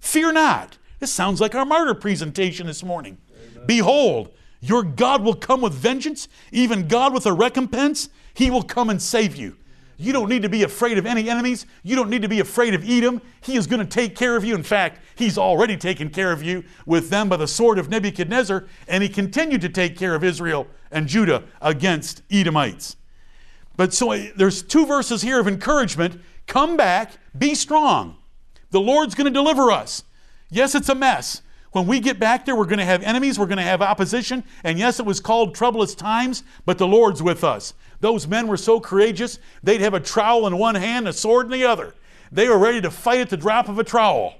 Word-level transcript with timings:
Fear 0.00 0.32
not. 0.32 0.78
This 0.98 1.12
sounds 1.12 1.42
like 1.42 1.54
our 1.54 1.66
martyr 1.66 1.92
presentation 1.92 2.66
this 2.66 2.82
morning. 2.82 3.18
Amen. 3.52 3.66
Behold, 3.66 4.30
your 4.62 4.82
God 4.82 5.22
will 5.22 5.34
come 5.34 5.60
with 5.60 5.74
vengeance, 5.74 6.26
even 6.52 6.88
God 6.88 7.12
with 7.12 7.26
a 7.26 7.34
recompense. 7.34 8.08
He 8.32 8.50
will 8.50 8.62
come 8.62 8.88
and 8.88 9.02
save 9.02 9.36
you. 9.36 9.58
You 9.96 10.12
don't 10.12 10.28
need 10.28 10.42
to 10.42 10.48
be 10.48 10.62
afraid 10.62 10.98
of 10.98 11.06
any 11.06 11.30
enemies. 11.30 11.66
You 11.82 11.96
don't 11.96 12.10
need 12.10 12.22
to 12.22 12.28
be 12.28 12.40
afraid 12.40 12.74
of 12.74 12.88
Edom. 12.88 13.22
He 13.40 13.56
is 13.56 13.66
going 13.66 13.80
to 13.80 13.86
take 13.86 14.16
care 14.16 14.36
of 14.36 14.44
you. 14.44 14.54
In 14.54 14.62
fact, 14.62 15.00
he's 15.14 15.38
already 15.38 15.76
taken 15.76 16.10
care 16.10 16.32
of 16.32 16.42
you 16.42 16.64
with 16.86 17.10
them 17.10 17.28
by 17.28 17.36
the 17.36 17.46
sword 17.46 17.78
of 17.78 17.88
Nebuchadnezzar, 17.88 18.64
and 18.88 19.02
he 19.02 19.08
continued 19.08 19.60
to 19.60 19.68
take 19.68 19.96
care 19.96 20.14
of 20.14 20.24
Israel 20.24 20.66
and 20.90 21.06
Judah 21.06 21.44
against 21.60 22.22
Edomites. 22.30 22.96
But 23.76 23.92
so 23.92 24.12
uh, 24.12 24.26
there's 24.36 24.62
two 24.62 24.86
verses 24.86 25.22
here 25.22 25.40
of 25.40 25.48
encouragement. 25.48 26.20
Come 26.46 26.76
back, 26.76 27.12
be 27.36 27.54
strong. 27.54 28.16
The 28.70 28.80
Lord's 28.80 29.14
going 29.14 29.26
to 29.26 29.30
deliver 29.30 29.70
us. 29.70 30.04
Yes, 30.50 30.74
it's 30.74 30.88
a 30.88 30.94
mess. 30.94 31.42
When 31.74 31.88
we 31.88 31.98
get 31.98 32.20
back 32.20 32.44
there, 32.44 32.54
we're 32.54 32.66
going 32.66 32.78
to 32.78 32.84
have 32.84 33.02
enemies, 33.02 33.36
we're 33.36 33.48
going 33.48 33.58
to 33.58 33.64
have 33.64 33.82
opposition, 33.82 34.44
and 34.62 34.78
yes, 34.78 35.00
it 35.00 35.06
was 35.06 35.18
called 35.18 35.56
troublous 35.56 35.92
times, 35.92 36.44
but 36.64 36.78
the 36.78 36.86
Lord's 36.86 37.20
with 37.20 37.42
us. 37.42 37.74
Those 37.98 38.28
men 38.28 38.46
were 38.46 38.56
so 38.56 38.78
courageous, 38.78 39.40
they'd 39.60 39.80
have 39.80 39.92
a 39.92 39.98
trowel 39.98 40.46
in 40.46 40.56
one 40.56 40.76
hand, 40.76 41.08
a 41.08 41.12
sword 41.12 41.46
in 41.46 41.50
the 41.50 41.64
other. 41.64 41.92
They 42.30 42.48
were 42.48 42.58
ready 42.58 42.80
to 42.80 42.92
fight 42.92 43.22
at 43.22 43.28
the 43.28 43.36
drop 43.36 43.68
of 43.68 43.80
a 43.80 43.82
trowel 43.82 44.36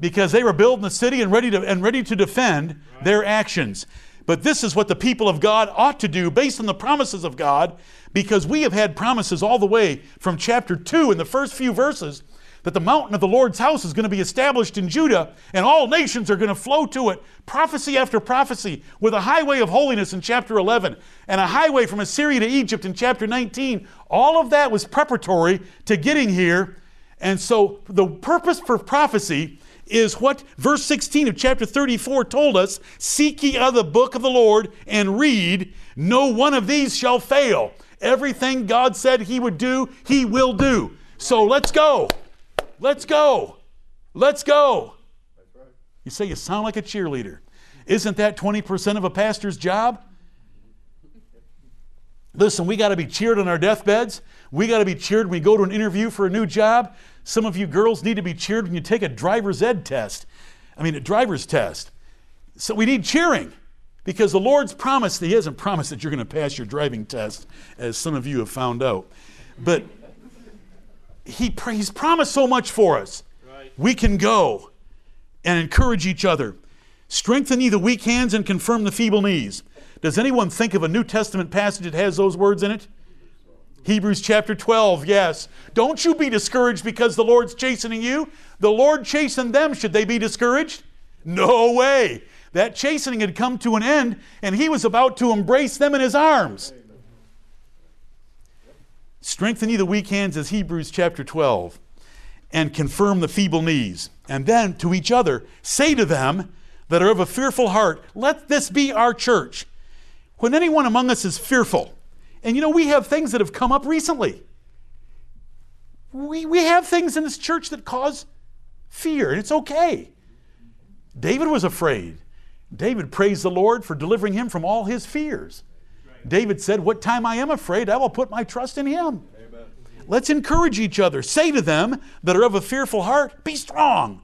because 0.00 0.32
they 0.32 0.42
were 0.42 0.54
building 0.54 0.84
the 0.84 0.90
city 0.90 1.20
and 1.20 1.30
ready 1.30 1.50
to, 1.50 1.60
and 1.60 1.82
ready 1.82 2.02
to 2.02 2.16
defend 2.16 2.80
their 3.04 3.22
actions. 3.22 3.84
But 4.24 4.44
this 4.44 4.64
is 4.64 4.74
what 4.74 4.88
the 4.88 4.96
people 4.96 5.28
of 5.28 5.38
God 5.38 5.68
ought 5.76 6.00
to 6.00 6.08
do 6.08 6.30
based 6.30 6.60
on 6.60 6.66
the 6.66 6.72
promises 6.72 7.24
of 7.24 7.36
God, 7.36 7.76
because 8.14 8.46
we 8.46 8.62
have 8.62 8.72
had 8.72 8.96
promises 8.96 9.42
all 9.42 9.58
the 9.58 9.66
way 9.66 9.96
from 10.18 10.38
chapter 10.38 10.76
2 10.76 11.12
in 11.12 11.18
the 11.18 11.26
first 11.26 11.52
few 11.52 11.74
verses 11.74 12.22
that 12.62 12.74
the 12.74 12.80
mountain 12.80 13.14
of 13.14 13.20
the 13.20 13.28
Lord's 13.28 13.58
house 13.58 13.84
is 13.84 13.92
going 13.92 14.04
to 14.04 14.08
be 14.08 14.20
established 14.20 14.78
in 14.78 14.88
Judah, 14.88 15.34
and 15.52 15.64
all 15.64 15.88
nations 15.88 16.30
are 16.30 16.36
going 16.36 16.48
to 16.48 16.54
flow 16.54 16.86
to 16.86 17.10
it. 17.10 17.22
Prophecy 17.46 17.96
after 17.96 18.20
prophecy, 18.20 18.82
with 19.00 19.14
a 19.14 19.20
highway 19.20 19.60
of 19.60 19.68
holiness 19.68 20.12
in 20.12 20.20
chapter 20.20 20.56
11, 20.58 20.96
and 21.28 21.40
a 21.40 21.46
highway 21.46 21.86
from 21.86 22.00
Assyria 22.00 22.40
to 22.40 22.46
Egypt 22.46 22.84
in 22.84 22.94
chapter 22.94 23.26
19. 23.26 23.86
All 24.08 24.40
of 24.40 24.50
that 24.50 24.70
was 24.70 24.84
preparatory 24.84 25.60
to 25.86 25.96
getting 25.96 26.28
here. 26.28 26.76
And 27.20 27.40
so 27.40 27.80
the 27.86 28.06
purpose 28.06 28.60
for 28.60 28.78
prophecy 28.78 29.60
is 29.86 30.20
what 30.20 30.42
verse 30.56 30.84
16 30.84 31.28
of 31.28 31.36
chapter 31.36 31.66
34 31.66 32.24
told 32.24 32.56
us 32.56 32.80
Seek 32.98 33.42
ye 33.42 33.58
out 33.58 33.74
the 33.74 33.84
book 33.84 34.14
of 34.14 34.22
the 34.22 34.30
Lord 34.30 34.72
and 34.86 35.18
read, 35.18 35.72
no 35.96 36.26
one 36.26 36.54
of 36.54 36.66
these 36.66 36.96
shall 36.96 37.18
fail. 37.18 37.72
Everything 38.00 38.66
God 38.66 38.96
said 38.96 39.22
He 39.22 39.38
would 39.38 39.58
do, 39.58 39.88
He 40.06 40.24
will 40.24 40.52
do. 40.52 40.96
So 41.18 41.44
let's 41.44 41.70
go. 41.70 42.08
Let's 42.82 43.04
go. 43.04 43.58
Let's 44.12 44.42
go. 44.42 44.94
You 46.02 46.10
say 46.10 46.24
you 46.24 46.34
sound 46.34 46.64
like 46.64 46.76
a 46.76 46.82
cheerleader. 46.82 47.38
Isn't 47.86 48.16
that 48.16 48.36
20% 48.36 48.96
of 48.96 49.04
a 49.04 49.10
pastor's 49.10 49.56
job? 49.56 50.02
Listen, 52.34 52.66
we 52.66 52.76
got 52.76 52.88
to 52.88 52.96
be 52.96 53.06
cheered 53.06 53.38
on 53.38 53.46
our 53.46 53.58
deathbeds. 53.58 54.20
We 54.50 54.66
got 54.66 54.78
to 54.78 54.84
be 54.84 54.96
cheered 54.96 55.26
when 55.26 55.32
we 55.32 55.40
go 55.40 55.56
to 55.56 55.62
an 55.62 55.70
interview 55.70 56.10
for 56.10 56.26
a 56.26 56.30
new 56.30 56.44
job. 56.44 56.96
Some 57.22 57.46
of 57.46 57.56
you 57.56 57.68
girls 57.68 58.02
need 58.02 58.16
to 58.16 58.22
be 58.22 58.34
cheered 58.34 58.64
when 58.64 58.74
you 58.74 58.80
take 58.80 59.02
a 59.02 59.08
driver's 59.08 59.62
ed 59.62 59.84
test. 59.84 60.26
I 60.76 60.82
mean, 60.82 60.96
a 60.96 61.00
driver's 61.00 61.46
test. 61.46 61.92
So 62.56 62.74
we 62.74 62.84
need 62.84 63.04
cheering 63.04 63.52
because 64.02 64.32
the 64.32 64.40
Lord's 64.40 64.74
promised, 64.74 65.20
He 65.20 65.32
hasn't 65.32 65.56
promised 65.56 65.90
that 65.90 66.02
you're 66.02 66.10
going 66.10 66.18
to 66.18 66.24
pass 66.24 66.58
your 66.58 66.66
driving 66.66 67.06
test, 67.06 67.46
as 67.78 67.96
some 67.96 68.14
of 68.14 68.26
you 68.26 68.40
have 68.40 68.50
found 68.50 68.82
out. 68.82 69.08
But 69.56 69.84
he, 71.24 71.54
He's 71.70 71.90
promised 71.90 72.32
so 72.32 72.46
much 72.46 72.70
for 72.70 72.98
us. 72.98 73.22
Right. 73.46 73.72
We 73.76 73.94
can 73.94 74.16
go 74.16 74.70
and 75.44 75.58
encourage 75.58 76.06
each 76.06 76.24
other. 76.24 76.56
Strengthen 77.08 77.60
ye 77.60 77.68
the 77.68 77.78
weak 77.78 78.02
hands 78.02 78.34
and 78.34 78.46
confirm 78.46 78.84
the 78.84 78.92
feeble 78.92 79.22
knees. 79.22 79.62
Does 80.00 80.18
anyone 80.18 80.50
think 80.50 80.74
of 80.74 80.82
a 80.82 80.88
New 80.88 81.04
Testament 81.04 81.50
passage 81.50 81.84
that 81.84 81.94
has 81.94 82.16
those 82.16 82.36
words 82.36 82.62
in 82.62 82.70
it? 82.70 82.88
Hebrews 83.84 84.20
chapter 84.20 84.54
12, 84.54 85.06
yes. 85.06 85.48
Don't 85.74 86.04
you 86.04 86.14
be 86.14 86.30
discouraged 86.30 86.84
because 86.84 87.16
the 87.16 87.24
Lord's 87.24 87.54
chastening 87.54 88.02
you. 88.02 88.28
The 88.60 88.70
Lord 88.70 89.04
chastened 89.04 89.54
them. 89.54 89.74
Should 89.74 89.92
they 89.92 90.04
be 90.04 90.18
discouraged? 90.18 90.84
No 91.24 91.72
way. 91.72 92.22
That 92.52 92.76
chastening 92.76 93.20
had 93.20 93.34
come 93.34 93.58
to 93.58 93.76
an 93.76 93.82
end, 93.82 94.20
and 94.42 94.54
he 94.54 94.68
was 94.68 94.84
about 94.84 95.16
to 95.18 95.32
embrace 95.32 95.78
them 95.78 95.94
in 95.94 96.00
his 96.00 96.14
arms. 96.14 96.72
Strengthen 99.22 99.68
ye 99.68 99.76
the 99.76 99.86
weak 99.86 100.08
hands, 100.08 100.36
as 100.36 100.50
Hebrews 100.50 100.90
chapter 100.90 101.22
12, 101.22 101.78
and 102.50 102.74
confirm 102.74 103.20
the 103.20 103.28
feeble 103.28 103.62
knees. 103.62 104.10
And 104.28 104.46
then 104.46 104.74
to 104.78 104.92
each 104.92 105.12
other, 105.12 105.44
say 105.62 105.94
to 105.94 106.04
them 106.04 106.52
that 106.88 107.02
are 107.02 107.10
of 107.10 107.20
a 107.20 107.26
fearful 107.26 107.68
heart, 107.68 108.02
Let 108.16 108.48
this 108.48 108.68
be 108.68 108.92
our 108.92 109.14
church. 109.14 109.64
When 110.38 110.54
anyone 110.54 110.86
among 110.86 111.08
us 111.08 111.24
is 111.24 111.38
fearful, 111.38 111.94
and 112.42 112.56
you 112.56 112.62
know, 112.62 112.68
we 112.68 112.88
have 112.88 113.06
things 113.06 113.30
that 113.30 113.40
have 113.40 113.52
come 113.52 113.70
up 113.70 113.86
recently. 113.86 114.42
We, 116.12 116.44
we 116.44 116.64
have 116.64 116.86
things 116.86 117.16
in 117.16 117.22
this 117.22 117.38
church 117.38 117.70
that 117.70 117.84
cause 117.84 118.26
fear, 118.88 119.30
and 119.30 119.38
it's 119.38 119.52
okay. 119.52 120.10
David 121.18 121.46
was 121.46 121.62
afraid. 121.62 122.18
David 122.74 123.12
praised 123.12 123.44
the 123.44 123.50
Lord 123.52 123.84
for 123.84 123.94
delivering 123.94 124.32
him 124.32 124.48
from 124.48 124.64
all 124.64 124.86
his 124.86 125.06
fears. 125.06 125.62
David 126.26 126.60
said, 126.60 126.80
What 126.80 127.02
time 127.02 127.26
I 127.26 127.36
am 127.36 127.50
afraid, 127.50 127.88
I 127.88 127.96
will 127.96 128.10
put 128.10 128.30
my 128.30 128.44
trust 128.44 128.78
in 128.78 128.86
him. 128.86 129.26
Amen. 129.36 129.66
Let's 130.06 130.30
encourage 130.30 130.78
each 130.78 130.98
other. 131.00 131.22
Say 131.22 131.52
to 131.52 131.62
them 131.62 132.00
that 132.22 132.36
are 132.36 132.44
of 132.44 132.54
a 132.54 132.60
fearful 132.60 133.02
heart, 133.02 133.44
Be 133.44 133.56
strong. 133.56 134.22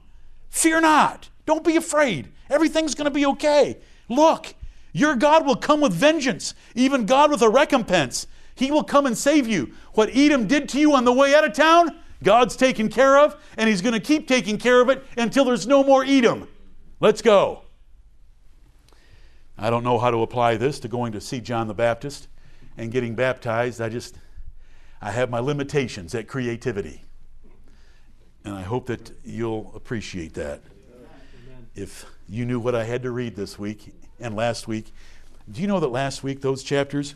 Fear 0.49 0.81
not. 0.81 1.29
Don't 1.45 1.63
be 1.63 1.75
afraid. 1.75 2.31
Everything's 2.49 2.95
going 2.95 3.05
to 3.05 3.11
be 3.11 3.25
okay. 3.25 3.77
Look, 4.07 4.55
your 4.91 5.15
God 5.15 5.45
will 5.45 5.55
come 5.55 5.81
with 5.81 5.93
vengeance, 5.93 6.53
even 6.75 7.05
God 7.05 7.31
with 7.31 7.41
a 7.41 7.49
recompense. 7.49 8.27
He 8.55 8.71
will 8.71 8.83
come 8.83 9.05
and 9.05 9.17
save 9.17 9.47
you. 9.47 9.73
What 9.93 10.09
Edom 10.13 10.47
did 10.47 10.67
to 10.69 10.79
you 10.79 10.93
on 10.93 11.05
the 11.05 11.13
way 11.13 11.33
out 11.33 11.45
of 11.45 11.53
town, 11.53 11.97
God's 12.23 12.55
taken 12.55 12.89
care 12.89 13.17
of, 13.17 13.37
and 13.57 13.69
He's 13.69 13.81
going 13.81 13.93
to 13.93 13.99
keep 13.99 14.27
taking 14.27 14.57
care 14.57 14.81
of 14.81 14.89
it 14.89 15.05
until 15.17 15.45
there's 15.45 15.67
no 15.67 15.83
more 15.83 16.03
Edom. 16.03 16.47
Let's 16.99 17.21
go. 17.21 17.63
I 19.61 19.69
don't 19.69 19.83
know 19.83 19.99
how 19.99 20.09
to 20.09 20.21
apply 20.21 20.55
this 20.55 20.79
to 20.79 20.87
going 20.87 21.11
to 21.11 21.21
see 21.21 21.41
John 21.41 21.67
the 21.67 21.73
Baptist 21.73 22.29
and 22.77 22.91
getting 22.91 23.13
baptized. 23.13 23.81
I 23.81 23.89
just, 23.89 24.17
I 25.01 25.11
have 25.11 25.29
my 25.29 25.39
limitations 25.39 26.15
at 26.15 26.29
creativity. 26.29 27.03
And 28.45 28.55
I 28.55 28.61
hope 28.61 28.87
that 28.87 29.11
you'll 29.25 29.71
appreciate 29.75 30.33
that. 30.35 30.61
If 31.75 32.05
you 32.29 32.45
knew 32.45 32.59
what 32.59 32.73
I 32.73 32.85
had 32.85 33.03
to 33.03 33.11
read 33.11 33.35
this 33.35 33.59
week 33.59 33.93
and 34.19 34.33
last 34.33 34.67
week, 34.67 34.93
do 35.51 35.61
you 35.61 35.67
know 35.67 35.81
that 35.81 35.89
last 35.89 36.23
week, 36.23 36.41
those 36.41 36.63
chapters, 36.63 37.15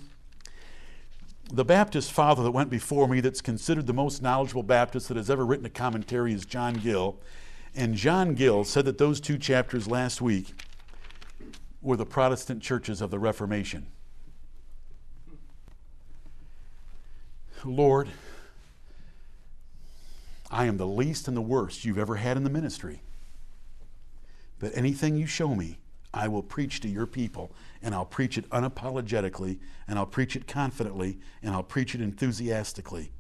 the 1.52 1.64
Baptist 1.64 2.12
father 2.12 2.44
that 2.44 2.52
went 2.52 2.70
before 2.70 3.08
me, 3.08 3.22
that's 3.22 3.42
considered 3.42 3.88
the 3.88 3.94
most 3.94 4.22
knowledgeable 4.22 4.64
Baptist 4.64 5.08
that 5.08 5.18
has 5.18 5.30
ever 5.30 5.46
written 5.46 5.66
a 5.66 5.70
commentary, 5.70 6.34
is 6.34 6.46
John 6.46 6.74
Gill. 6.74 7.18
And 7.74 7.96
John 7.96 8.34
Gill 8.34 8.66
said 8.66 8.84
that 8.86 8.98
those 8.98 9.22
two 9.22 9.38
chapters 9.38 9.88
last 9.88 10.22
week 10.22 10.54
were 11.84 11.98
the 11.98 12.06
Protestant 12.06 12.64
churches 12.64 13.02
of 13.02 13.12
the 13.12 13.20
Reformation. 13.20 13.88
Lord, 17.66 18.10
I 20.50 20.66
am 20.66 20.78
the 20.78 20.88
least 20.88 21.28
and 21.28 21.36
the 21.36 21.42
worst 21.42 21.86
you've 21.86 21.98
ever 21.98 22.16
had 22.16 22.38
in 22.38 22.44
the 22.44 22.50
ministry. 22.50 23.02
But 24.60 24.72
anything 24.76 25.18
you 25.18 25.28
show 25.28 25.56
me, 25.56 25.78
I 26.14 26.28
will 26.28 26.44
preach 26.44 26.80
to 26.82 26.88
your 26.88 27.06
people, 27.06 27.52
and 27.82 27.94
I'll 27.94 28.06
preach 28.06 28.38
it 28.38 28.50
unapologetically, 28.50 29.60
and 29.88 29.98
I'll 29.98 30.06
preach 30.06 30.36
it 30.36 30.48
confidently, 30.48 31.18
and 31.42 31.54
I'll 31.54 31.64
preach 31.64 31.96
it 31.96 32.02
enthusiastically. 32.02 33.12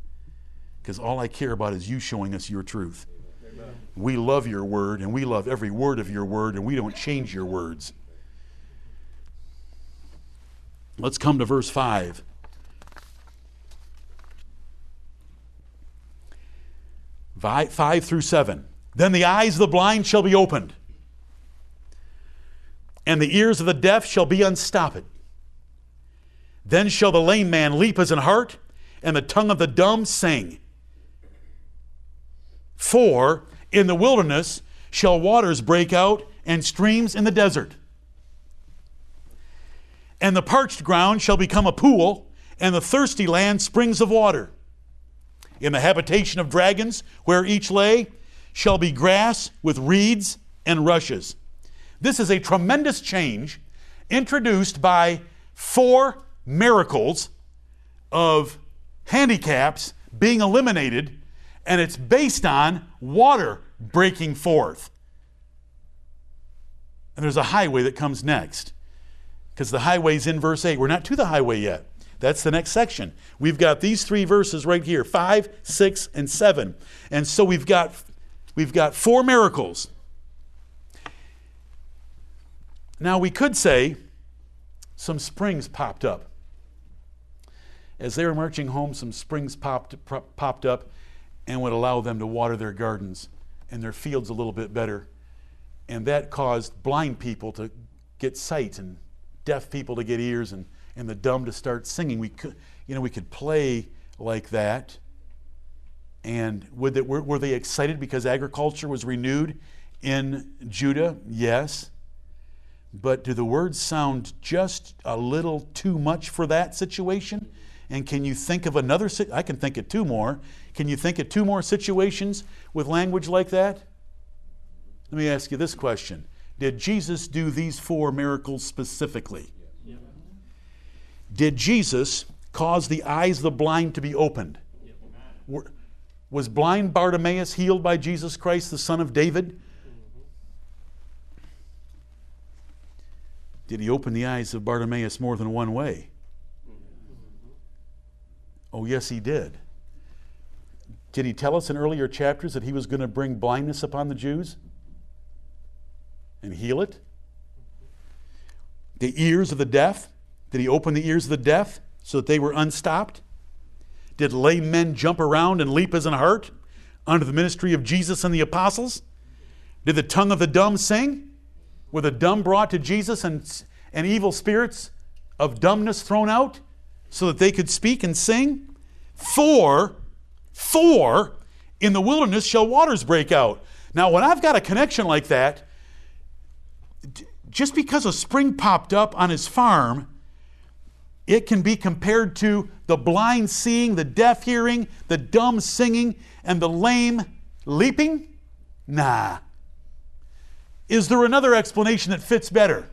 Because 0.81 0.99
all 0.99 1.19
I 1.19 1.27
care 1.27 1.51
about 1.51 1.73
is 1.73 1.89
you 1.89 1.99
showing 1.99 2.35
us 2.35 2.49
your 2.49 2.63
truth. 2.63 3.05
Amen. 3.51 3.73
We 3.95 4.15
love 4.15 4.45
your 4.45 4.63
word, 4.63 5.01
and 5.01 5.11
we 5.11 5.25
love 5.25 5.47
every 5.47 5.71
word 5.71 5.99
of 5.99 6.09
your 6.09 6.25
word, 6.25 6.55
and 6.55 6.63
we 6.63 6.75
don't 6.75 6.95
change 6.95 7.33
your 7.33 7.45
words. 7.45 7.93
Let's 10.97 11.17
come 11.17 11.39
to 11.39 11.45
verse 11.45 11.69
5. 11.69 12.23
Five 17.39 18.05
through 18.05 18.21
seven. 18.21 18.69
Then 18.95 19.11
the 19.11 19.25
eyes 19.25 19.55
of 19.55 19.59
the 19.59 19.67
blind 19.67 20.07
shall 20.07 20.23
be 20.23 20.33
opened, 20.33 20.75
and 23.05 23.21
the 23.21 23.35
ears 23.35 23.59
of 23.59 23.65
the 23.65 23.73
deaf 23.73 24.05
shall 24.05 24.25
be 24.25 24.41
unstopped. 24.41 25.03
Then 26.65 26.87
shall 26.87 27.11
the 27.11 27.19
lame 27.19 27.49
man 27.49 27.77
leap 27.77 27.99
as 27.99 28.11
an 28.11 28.19
hart, 28.19 28.55
and 29.01 29.13
the 29.13 29.21
tongue 29.21 29.51
of 29.51 29.57
the 29.57 29.67
dumb 29.67 30.05
sing. 30.05 30.59
For 32.77 33.43
in 33.73 33.87
the 33.87 33.95
wilderness 33.95 34.61
shall 34.89 35.19
waters 35.19 35.59
break 35.59 35.91
out, 35.91 36.25
and 36.45 36.63
streams 36.63 37.13
in 37.13 37.25
the 37.25 37.31
desert 37.31 37.75
and 40.23 40.37
the 40.37 40.41
parched 40.41 40.85
ground 40.85 41.21
shall 41.21 41.35
become 41.35 41.67
a 41.67 41.73
pool, 41.73 42.31
and 42.57 42.73
the 42.73 42.79
thirsty 42.79 43.27
land 43.27 43.61
springs 43.61 43.99
of 43.99 44.09
water. 44.09 44.51
In 45.59 45.73
the 45.73 45.81
habitation 45.81 46.39
of 46.39 46.49
dragons, 46.49 47.03
where 47.25 47.45
each 47.45 47.69
lay, 47.69 48.07
shall 48.53 48.77
be 48.77 48.89
grass 48.89 49.51
with 49.61 49.77
reeds 49.77 50.37
and 50.65 50.85
rushes. 50.85 51.35
This 51.99 52.21
is 52.21 52.31
a 52.31 52.39
tremendous 52.39 53.01
change 53.01 53.59
introduced 54.09 54.81
by 54.81 55.19
four 55.53 56.23
miracles 56.45 57.27
of 58.09 58.57
handicaps 59.05 59.93
being 60.17 60.39
eliminated, 60.39 61.19
and 61.65 61.81
it's 61.81 61.97
based 61.97 62.45
on 62.45 62.87
water 63.01 63.59
breaking 63.77 64.35
forth. 64.35 64.89
And 67.17 67.25
there's 67.25 67.35
a 67.35 67.43
highway 67.43 67.83
that 67.83 67.97
comes 67.97 68.23
next 68.23 68.72
because 69.53 69.71
the 69.71 69.79
highway's 69.79 70.25
in 70.25 70.39
verse 70.39 70.65
8. 70.65 70.79
We're 70.79 70.87
not 70.87 71.05
to 71.05 71.15
the 71.15 71.25
highway 71.25 71.59
yet. 71.59 71.85
That's 72.19 72.41
the 72.41 72.51
next 72.51 72.71
section. 72.71 73.13
We've 73.37 73.57
got 73.57 73.81
these 73.81 74.03
three 74.05 74.23
verses 74.23 74.65
right 74.65 74.83
here 74.83 75.03
5, 75.03 75.49
6, 75.61 76.09
and 76.13 76.29
7. 76.29 76.75
And 77.11 77.27
so 77.27 77.43
we've 77.43 77.65
got, 77.65 77.93
we've 78.55 78.73
got 78.73 78.95
four 78.95 79.23
miracles. 79.23 79.89
Now 82.99 83.17
we 83.17 83.29
could 83.29 83.57
say 83.57 83.97
some 84.95 85.19
springs 85.19 85.67
popped 85.67 86.05
up. 86.05 86.29
As 87.99 88.15
they 88.15 88.25
were 88.25 88.35
marching 88.35 88.69
home, 88.69 88.93
some 88.93 89.11
springs 89.11 89.55
popped, 89.55 89.95
popped 90.35 90.65
up 90.65 90.89
and 91.45 91.61
would 91.61 91.73
allow 91.73 92.01
them 92.01 92.19
to 92.19 92.25
water 92.25 92.55
their 92.55 92.71
gardens 92.71 93.29
and 93.69 93.83
their 93.83 93.91
fields 93.91 94.29
a 94.29 94.33
little 94.33 94.53
bit 94.53 94.73
better. 94.73 95.09
And 95.89 96.05
that 96.05 96.29
caused 96.29 96.81
blind 96.83 97.19
people 97.19 97.51
to 97.53 97.69
get 98.17 98.37
sight 98.37 98.79
and 98.79 98.97
deaf 99.45 99.69
people 99.69 99.95
to 99.95 100.03
get 100.03 100.19
ears 100.19 100.53
and, 100.53 100.65
and 100.95 101.07
the 101.07 101.15
dumb 101.15 101.45
to 101.45 101.51
start 101.51 101.87
singing. 101.87 102.19
We 102.19 102.29
could, 102.29 102.55
you 102.87 102.95
know, 102.95 103.01
we 103.01 103.09
could 103.09 103.29
play 103.29 103.89
like 104.19 104.49
that. 104.49 104.97
And 106.23 106.67
would 106.73 106.93
they, 106.93 107.01
were, 107.01 107.21
were 107.21 107.39
they 107.39 107.53
excited 107.53 107.99
because 107.99 108.25
agriculture 108.25 108.87
was 108.87 109.03
renewed 109.03 109.59
in 110.01 110.53
Judah? 110.67 111.17
Yes. 111.27 111.89
But 112.93 113.23
do 113.23 113.33
the 113.33 113.43
words 113.43 113.79
sound 113.79 114.33
just 114.41 114.95
a 115.03 115.17
little 115.17 115.61
too 115.73 115.97
much 115.97 116.29
for 116.29 116.45
that 116.47 116.75
situation? 116.75 117.51
And 117.89 118.05
can 118.05 118.23
you 118.23 118.33
think 118.33 118.65
of 118.65 118.75
another? 118.75 119.09
I 119.33 119.41
can 119.41 119.57
think 119.57 119.77
of 119.77 119.89
two 119.89 120.05
more. 120.05 120.39
Can 120.73 120.87
you 120.87 120.95
think 120.95 121.19
of 121.19 121.29
two 121.29 121.43
more 121.43 121.61
situations 121.61 122.43
with 122.73 122.87
language 122.87 123.27
like 123.27 123.49
that? 123.49 123.79
Let 125.11 125.17
me 125.17 125.27
ask 125.27 125.51
you 125.51 125.57
this 125.57 125.75
question 125.75 126.25
Did 126.59 126.77
Jesus 126.77 127.27
do 127.27 127.49
these 127.49 127.79
four 127.79 128.11
miracles 128.11 128.63
specifically? 128.63 129.51
Did 131.33 131.55
Jesus 131.55 132.25
cause 132.51 132.87
the 132.87 133.03
eyes 133.03 133.37
of 133.37 133.43
the 133.43 133.51
blind 133.51 133.95
to 133.95 134.01
be 134.01 134.13
opened? 134.13 134.59
Was 136.29 136.47
blind 136.47 136.93
Bartimaeus 136.93 137.53
healed 137.53 137.83
by 137.83 137.97
Jesus 137.97 138.37
Christ, 138.37 138.71
the 138.71 138.77
son 138.77 139.01
of 139.01 139.13
David? 139.13 139.59
Did 143.67 143.79
he 143.79 143.89
open 143.89 144.13
the 144.13 144.25
eyes 144.25 144.53
of 144.53 144.63
Bartimaeus 144.63 145.19
more 145.19 145.35
than 145.35 145.51
one 145.51 145.73
way? 145.73 146.09
Oh, 148.71 148.85
yes, 148.85 149.09
he 149.09 149.19
did. 149.19 149.57
Did 151.11 151.25
he 151.25 151.33
tell 151.33 151.55
us 151.55 151.69
in 151.69 151.77
earlier 151.77 152.07
chapters 152.07 152.53
that 152.53 152.63
he 152.63 152.73
was 152.73 152.87
going 152.87 152.99
to 152.99 153.07
bring 153.07 153.35
blindness 153.35 153.83
upon 153.83 154.09
the 154.09 154.15
Jews 154.15 154.57
and 156.43 156.53
heal 156.53 156.81
it? 156.81 156.99
The 158.99 159.13
ears 159.21 159.51
of 159.51 159.57
the 159.57 159.65
deaf? 159.65 160.09
Did 160.51 160.61
he 160.61 160.67
open 160.67 160.93
the 160.93 161.07
ears 161.07 161.25
of 161.25 161.29
the 161.31 161.37
deaf 161.37 161.79
so 162.03 162.17
that 162.17 162.27
they 162.27 162.37
were 162.37 162.51
unstopped? 162.51 163.21
Did 164.17 164.33
lame 164.33 164.69
men 164.69 164.93
jump 164.93 165.19
around 165.19 165.61
and 165.61 165.73
leap 165.73 165.93
as 165.93 166.05
an 166.05 166.13
hart 166.13 166.51
under 167.07 167.25
the 167.25 167.33
ministry 167.33 167.73
of 167.73 167.83
Jesus 167.83 168.23
and 168.23 168.33
the 168.33 168.41
apostles? 168.41 169.01
Did 169.85 169.95
the 169.95 170.03
tongue 170.03 170.31
of 170.31 170.39
the 170.39 170.47
dumb 170.47 170.77
sing? 170.77 171.31
Were 171.91 172.01
the 172.01 172.11
dumb 172.11 172.43
brought 172.43 172.69
to 172.71 172.79
Jesus 172.79 173.23
and, 173.23 173.63
and 173.91 174.05
evil 174.05 174.31
spirits 174.31 174.91
of 175.39 175.59
dumbness 175.59 176.03
thrown 176.03 176.29
out 176.29 176.59
so 177.09 177.27
that 177.27 177.39
they 177.39 177.51
could 177.51 177.69
speak 177.69 178.03
and 178.03 178.15
sing? 178.15 178.75
For, 179.15 179.95
for, 180.51 181.33
in 181.79 181.93
the 181.93 182.01
wilderness 182.01 182.45
shall 182.45 182.67
waters 182.67 183.03
break 183.03 183.31
out. 183.31 183.63
Now, 183.93 184.09
when 184.09 184.23
I've 184.23 184.41
got 184.41 184.55
a 184.55 184.61
connection 184.61 185.05
like 185.05 185.27
that, 185.27 185.67
just 187.53 187.75
because 187.75 188.05
a 188.05 188.11
spring 188.11 188.55
popped 188.55 188.93
up 188.93 189.17
on 189.17 189.29
his 189.29 189.47
farm, 189.47 190.07
it 191.27 191.45
can 191.45 191.61
be 191.61 191.75
compared 191.75 192.35
to 192.37 192.69
the 192.87 192.97
blind 192.97 193.49
seeing, 193.49 193.95
the 193.95 194.03
deaf 194.03 194.43
hearing, 194.43 194.87
the 195.07 195.17
dumb 195.17 195.59
singing, 195.59 196.15
and 196.43 196.61
the 196.61 196.67
lame 196.67 197.21
leaping? 197.65 198.27
Nah. 198.87 199.37
Is 200.89 201.07
there 201.07 201.23
another 201.23 201.55
explanation 201.55 202.11
that 202.11 202.21
fits 202.21 202.49
better? 202.49 202.89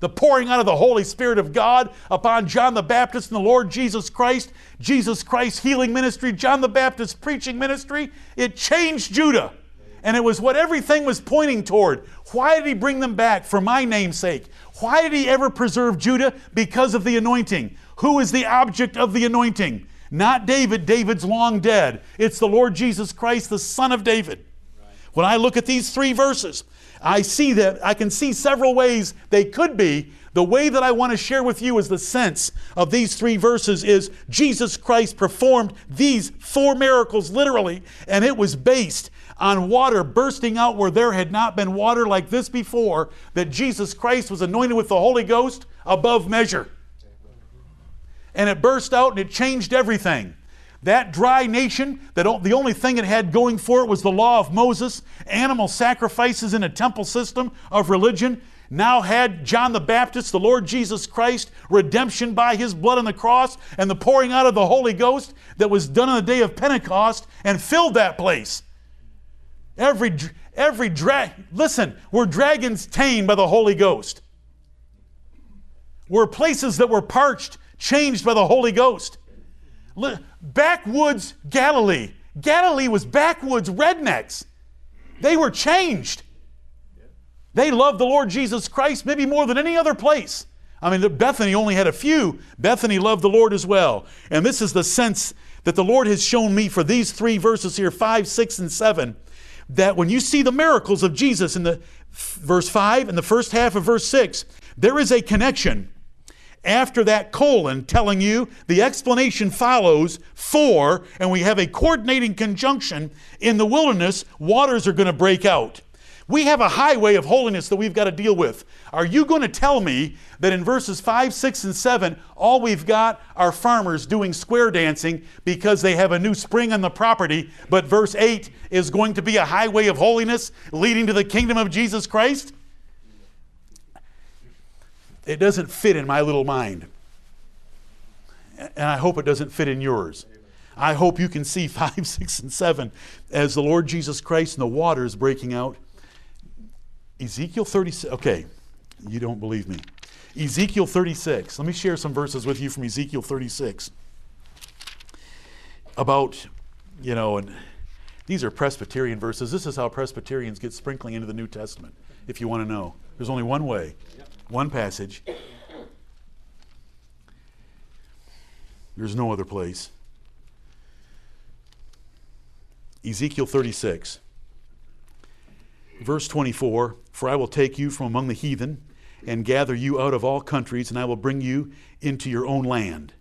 The 0.00 0.08
pouring 0.08 0.48
out 0.48 0.58
of 0.58 0.66
the 0.66 0.76
Holy 0.76 1.04
Spirit 1.04 1.38
of 1.38 1.52
God 1.52 1.90
upon 2.10 2.48
John 2.48 2.74
the 2.74 2.82
Baptist 2.82 3.30
and 3.30 3.36
the 3.36 3.48
Lord 3.48 3.70
Jesus 3.70 4.10
Christ, 4.10 4.52
Jesus 4.80 5.22
Christ's 5.22 5.60
healing 5.60 5.92
ministry, 5.92 6.32
John 6.32 6.60
the 6.60 6.68
Baptist 6.68 7.20
preaching 7.20 7.58
ministry, 7.58 8.10
it 8.36 8.56
changed 8.56 9.14
Judah. 9.14 9.52
And 10.02 10.16
it 10.16 10.24
was 10.24 10.40
what 10.40 10.56
everything 10.56 11.04
was 11.04 11.20
pointing 11.20 11.62
toward. 11.62 12.06
Why 12.32 12.56
did 12.58 12.66
he 12.66 12.74
bring 12.74 13.00
them 13.00 13.14
back? 13.14 13.44
For 13.44 13.60
my 13.60 13.84
name's 13.84 14.18
sake. 14.18 14.46
Why 14.80 15.02
did 15.02 15.12
he 15.12 15.28
ever 15.28 15.48
preserve 15.48 15.98
Judah? 15.98 16.34
Because 16.54 16.94
of 16.94 17.04
the 17.04 17.16
anointing. 17.16 17.76
Who 17.96 18.18
is 18.18 18.32
the 18.32 18.46
object 18.46 18.96
of 18.96 19.12
the 19.12 19.24
anointing? 19.24 19.86
Not 20.10 20.44
David. 20.44 20.86
David's 20.86 21.24
long 21.24 21.60
dead. 21.60 22.02
It's 22.18 22.38
the 22.38 22.48
Lord 22.48 22.74
Jesus 22.74 23.12
Christ, 23.12 23.48
the 23.48 23.58
Son 23.58 23.92
of 23.92 24.04
David. 24.04 24.44
When 25.12 25.26
I 25.26 25.36
look 25.36 25.56
at 25.56 25.66
these 25.66 25.92
three 25.92 26.12
verses, 26.12 26.64
I 27.00 27.22
see 27.22 27.52
that 27.54 27.84
I 27.84 27.94
can 27.94 28.10
see 28.10 28.32
several 28.32 28.74
ways 28.74 29.14
they 29.30 29.44
could 29.44 29.76
be. 29.76 30.12
The 30.34 30.42
way 30.42 30.70
that 30.70 30.82
I 30.82 30.92
want 30.92 31.10
to 31.12 31.16
share 31.18 31.42
with 31.42 31.60
you 31.60 31.76
is 31.78 31.88
the 31.88 31.98
sense 31.98 32.52
of 32.74 32.90
these 32.90 33.14
three 33.16 33.36
verses 33.36 33.84
is 33.84 34.10
Jesus 34.30 34.78
Christ 34.78 35.18
performed 35.18 35.74
these 35.90 36.30
four 36.38 36.74
miracles 36.74 37.30
literally, 37.30 37.82
and 38.08 38.24
it 38.24 38.36
was 38.36 38.56
based 38.56 39.10
on 39.42 39.68
water 39.68 40.04
bursting 40.04 40.56
out 40.56 40.76
where 40.76 40.90
there 40.90 41.12
had 41.12 41.32
not 41.32 41.56
been 41.56 41.74
water 41.74 42.06
like 42.06 42.30
this 42.30 42.48
before, 42.48 43.10
that 43.34 43.50
Jesus 43.50 43.92
Christ 43.92 44.30
was 44.30 44.40
anointed 44.40 44.76
with 44.76 44.88
the 44.88 44.98
Holy 44.98 45.24
Ghost 45.24 45.66
above 45.84 46.30
measure. 46.30 46.68
And 48.34 48.48
it 48.48 48.62
burst 48.62 48.94
out 48.94 49.10
and 49.10 49.18
it 49.18 49.30
changed 49.30 49.74
everything. 49.74 50.36
That 50.84 51.12
dry 51.12 51.46
nation, 51.46 52.00
that 52.14 52.22
the 52.42 52.52
only 52.52 52.72
thing 52.72 52.98
it 52.98 53.04
had 53.04 53.32
going 53.32 53.58
for 53.58 53.80
it 53.80 53.88
was 53.88 54.02
the 54.02 54.12
law 54.12 54.38
of 54.38 54.54
Moses, 54.54 55.02
animal 55.26 55.66
sacrifices 55.66 56.54
in 56.54 56.62
a 56.62 56.68
temple 56.68 57.04
system 57.04 57.50
of 57.70 57.90
religion, 57.90 58.40
now 58.70 59.00
had 59.00 59.44
John 59.44 59.72
the 59.72 59.80
Baptist, 59.80 60.30
the 60.30 60.40
Lord 60.40 60.66
Jesus 60.66 61.06
Christ, 61.06 61.50
redemption 61.68 62.32
by 62.32 62.54
his 62.54 62.74
blood 62.74 62.98
on 62.98 63.04
the 63.04 63.12
cross, 63.12 63.58
and 63.76 63.90
the 63.90 63.96
pouring 63.96 64.32
out 64.32 64.46
of 64.46 64.54
the 64.54 64.66
Holy 64.66 64.92
Ghost 64.92 65.34
that 65.56 65.68
was 65.68 65.88
done 65.88 66.08
on 66.08 66.16
the 66.16 66.32
day 66.32 66.40
of 66.42 66.56
Pentecost 66.56 67.26
and 67.44 67.60
filled 67.60 67.94
that 67.94 68.16
place. 68.16 68.62
Every, 69.76 70.14
every 70.54 70.88
drag, 70.88 71.32
listen, 71.52 71.96
we're 72.10 72.26
dragons 72.26 72.86
tamed 72.86 73.26
by 73.26 73.34
the 73.34 73.48
Holy 73.48 73.74
Ghost. 73.74 74.22
We're 76.08 76.26
places 76.26 76.76
that 76.76 76.90
were 76.90 77.02
parched, 77.02 77.58
changed 77.78 78.24
by 78.24 78.34
the 78.34 78.46
Holy 78.46 78.72
Ghost. 78.72 79.18
Backwoods 80.40 81.34
Galilee. 81.48 82.12
Galilee 82.40 82.88
was 82.88 83.04
backwoods 83.04 83.70
rednecks. 83.70 84.44
They 85.20 85.36
were 85.36 85.50
changed. 85.50 86.22
They 87.54 87.70
loved 87.70 87.98
the 87.98 88.06
Lord 88.06 88.30
Jesus 88.30 88.68
Christ 88.68 89.06
maybe 89.06 89.26
more 89.26 89.46
than 89.46 89.58
any 89.58 89.76
other 89.76 89.94
place. 89.94 90.46
I 90.80 90.96
mean, 90.96 91.16
Bethany 91.16 91.54
only 91.54 91.74
had 91.74 91.86
a 91.86 91.92
few. 91.92 92.40
Bethany 92.58 92.98
loved 92.98 93.22
the 93.22 93.28
Lord 93.28 93.52
as 93.52 93.64
well. 93.64 94.06
And 94.30 94.44
this 94.44 94.60
is 94.60 94.72
the 94.72 94.82
sense 94.82 95.32
that 95.64 95.76
the 95.76 95.84
Lord 95.84 96.08
has 96.08 96.22
shown 96.22 96.54
me 96.54 96.68
for 96.68 96.82
these 96.82 97.12
three 97.12 97.38
verses 97.38 97.76
here 97.76 97.90
5, 97.90 98.26
6, 98.26 98.58
and 98.58 98.72
7 98.72 99.16
that 99.74 99.96
when 99.96 100.08
you 100.08 100.20
see 100.20 100.42
the 100.42 100.52
miracles 100.52 101.02
of 101.02 101.14
Jesus 101.14 101.56
in 101.56 101.62
the 101.62 101.80
verse 102.10 102.68
5 102.68 103.08
and 103.08 103.16
the 103.16 103.22
first 103.22 103.52
half 103.52 103.74
of 103.74 103.84
verse 103.84 104.06
6, 104.06 104.44
there 104.76 104.98
is 104.98 105.10
a 105.10 105.22
connection 105.22 105.92
after 106.64 107.02
that 107.04 107.32
colon 107.32 107.84
telling 107.84 108.20
you 108.20 108.48
the 108.66 108.82
explanation 108.82 109.50
follows 109.50 110.18
for, 110.34 111.04
and 111.18 111.30
we 111.30 111.40
have 111.40 111.58
a 111.58 111.66
coordinating 111.66 112.34
conjunction 112.34 113.10
in 113.40 113.56
the 113.56 113.66
wilderness, 113.66 114.24
waters 114.38 114.86
are 114.86 114.92
going 114.92 115.06
to 115.06 115.12
break 115.12 115.44
out. 115.44 115.80
We 116.28 116.44
have 116.44 116.60
a 116.60 116.68
highway 116.68 117.16
of 117.16 117.24
holiness 117.24 117.68
that 117.68 117.76
we've 117.76 117.92
got 117.92 118.04
to 118.04 118.12
deal 118.12 118.34
with. 118.34 118.64
Are 118.92 119.04
you 119.04 119.24
going 119.24 119.42
to 119.42 119.48
tell 119.48 119.80
me 119.80 120.16
that 120.40 120.52
in 120.52 120.64
verses 120.64 121.00
5, 121.00 121.34
6, 121.34 121.64
and 121.64 121.76
7, 121.76 122.16
all 122.36 122.60
we've 122.60 122.86
got 122.86 123.20
are 123.36 123.52
farmers 123.52 124.06
doing 124.06 124.32
square 124.32 124.70
dancing 124.70 125.24
because 125.44 125.82
they 125.82 125.96
have 125.96 126.12
a 126.12 126.18
new 126.18 126.34
spring 126.34 126.72
on 126.72 126.80
the 126.80 126.90
property, 126.90 127.50
but 127.68 127.84
verse 127.84 128.14
8 128.14 128.50
is 128.70 128.90
going 128.90 129.14
to 129.14 129.22
be 129.22 129.36
a 129.36 129.44
highway 129.44 129.88
of 129.88 129.98
holiness 129.98 130.52
leading 130.70 131.06
to 131.06 131.12
the 131.12 131.24
kingdom 131.24 131.58
of 131.58 131.70
Jesus 131.70 132.06
Christ? 132.06 132.52
it 135.26 135.36
doesn't 135.36 135.70
fit 135.70 135.96
in 135.96 136.06
my 136.06 136.20
little 136.20 136.44
mind. 136.44 136.86
And 138.58 138.86
I 138.86 138.96
hope 138.96 139.18
it 139.18 139.24
doesn't 139.24 139.50
fit 139.50 139.68
in 139.68 139.80
yours. 139.80 140.26
I 140.76 140.94
hope 140.94 141.18
you 141.18 141.28
can 141.28 141.44
see 141.44 141.68
5, 141.68 142.06
6, 142.06 142.38
and 142.40 142.52
7 142.52 142.92
as 143.30 143.54
the 143.54 143.62
Lord 143.62 143.86
Jesus 143.86 144.20
Christ 144.20 144.56
and 144.56 144.62
the 144.62 144.66
waters 144.66 145.14
breaking 145.14 145.54
out. 145.54 145.76
Ezekiel 147.20 147.64
36, 147.64 148.12
okay, 148.12 148.46
you 149.08 149.20
don't 149.20 149.40
believe 149.40 149.68
me. 149.68 149.76
Ezekiel 150.38 150.86
36. 150.86 151.58
Let 151.58 151.66
me 151.66 151.72
share 151.72 151.96
some 151.96 152.14
verses 152.14 152.46
with 152.46 152.60
you 152.60 152.70
from 152.70 152.84
Ezekiel 152.84 153.22
36 153.22 153.90
about, 155.96 156.46
you 157.02 157.14
know, 157.14 157.36
and 157.36 157.54
these 158.26 158.42
are 158.42 158.50
Presbyterian 158.50 159.20
verses. 159.20 159.52
This 159.52 159.66
is 159.66 159.76
how 159.76 159.88
Presbyterians 159.88 160.58
get 160.58 160.72
sprinkling 160.72 161.14
into 161.14 161.26
the 161.26 161.34
New 161.34 161.46
Testament, 161.46 161.94
if 162.28 162.40
you 162.40 162.48
want 162.48 162.66
to 162.66 162.72
know. 162.72 162.94
There's 163.18 163.28
only 163.28 163.42
one 163.42 163.66
way, 163.66 163.94
one 164.48 164.70
passage. 164.70 165.22
There's 168.96 169.14
no 169.14 169.32
other 169.32 169.44
place. 169.44 169.90
Ezekiel 173.04 173.46
36, 173.46 174.20
verse 176.02 176.28
24 176.28 176.96
For 177.12 177.28
I 177.28 177.36
will 177.36 177.48
take 177.48 177.78
you 177.78 177.90
from 177.90 178.06
among 178.06 178.28
the 178.28 178.34
heathen 178.34 178.82
and 179.26 179.44
gather 179.44 179.74
you 179.74 180.00
out 180.00 180.14
of 180.14 180.24
all 180.24 180.40
countries, 180.40 180.90
and 180.90 180.98
I 180.98 181.04
will 181.04 181.16
bring 181.16 181.40
you 181.40 181.72
into 182.00 182.28
your 182.28 182.46
own 182.46 182.64
land. 182.64 183.14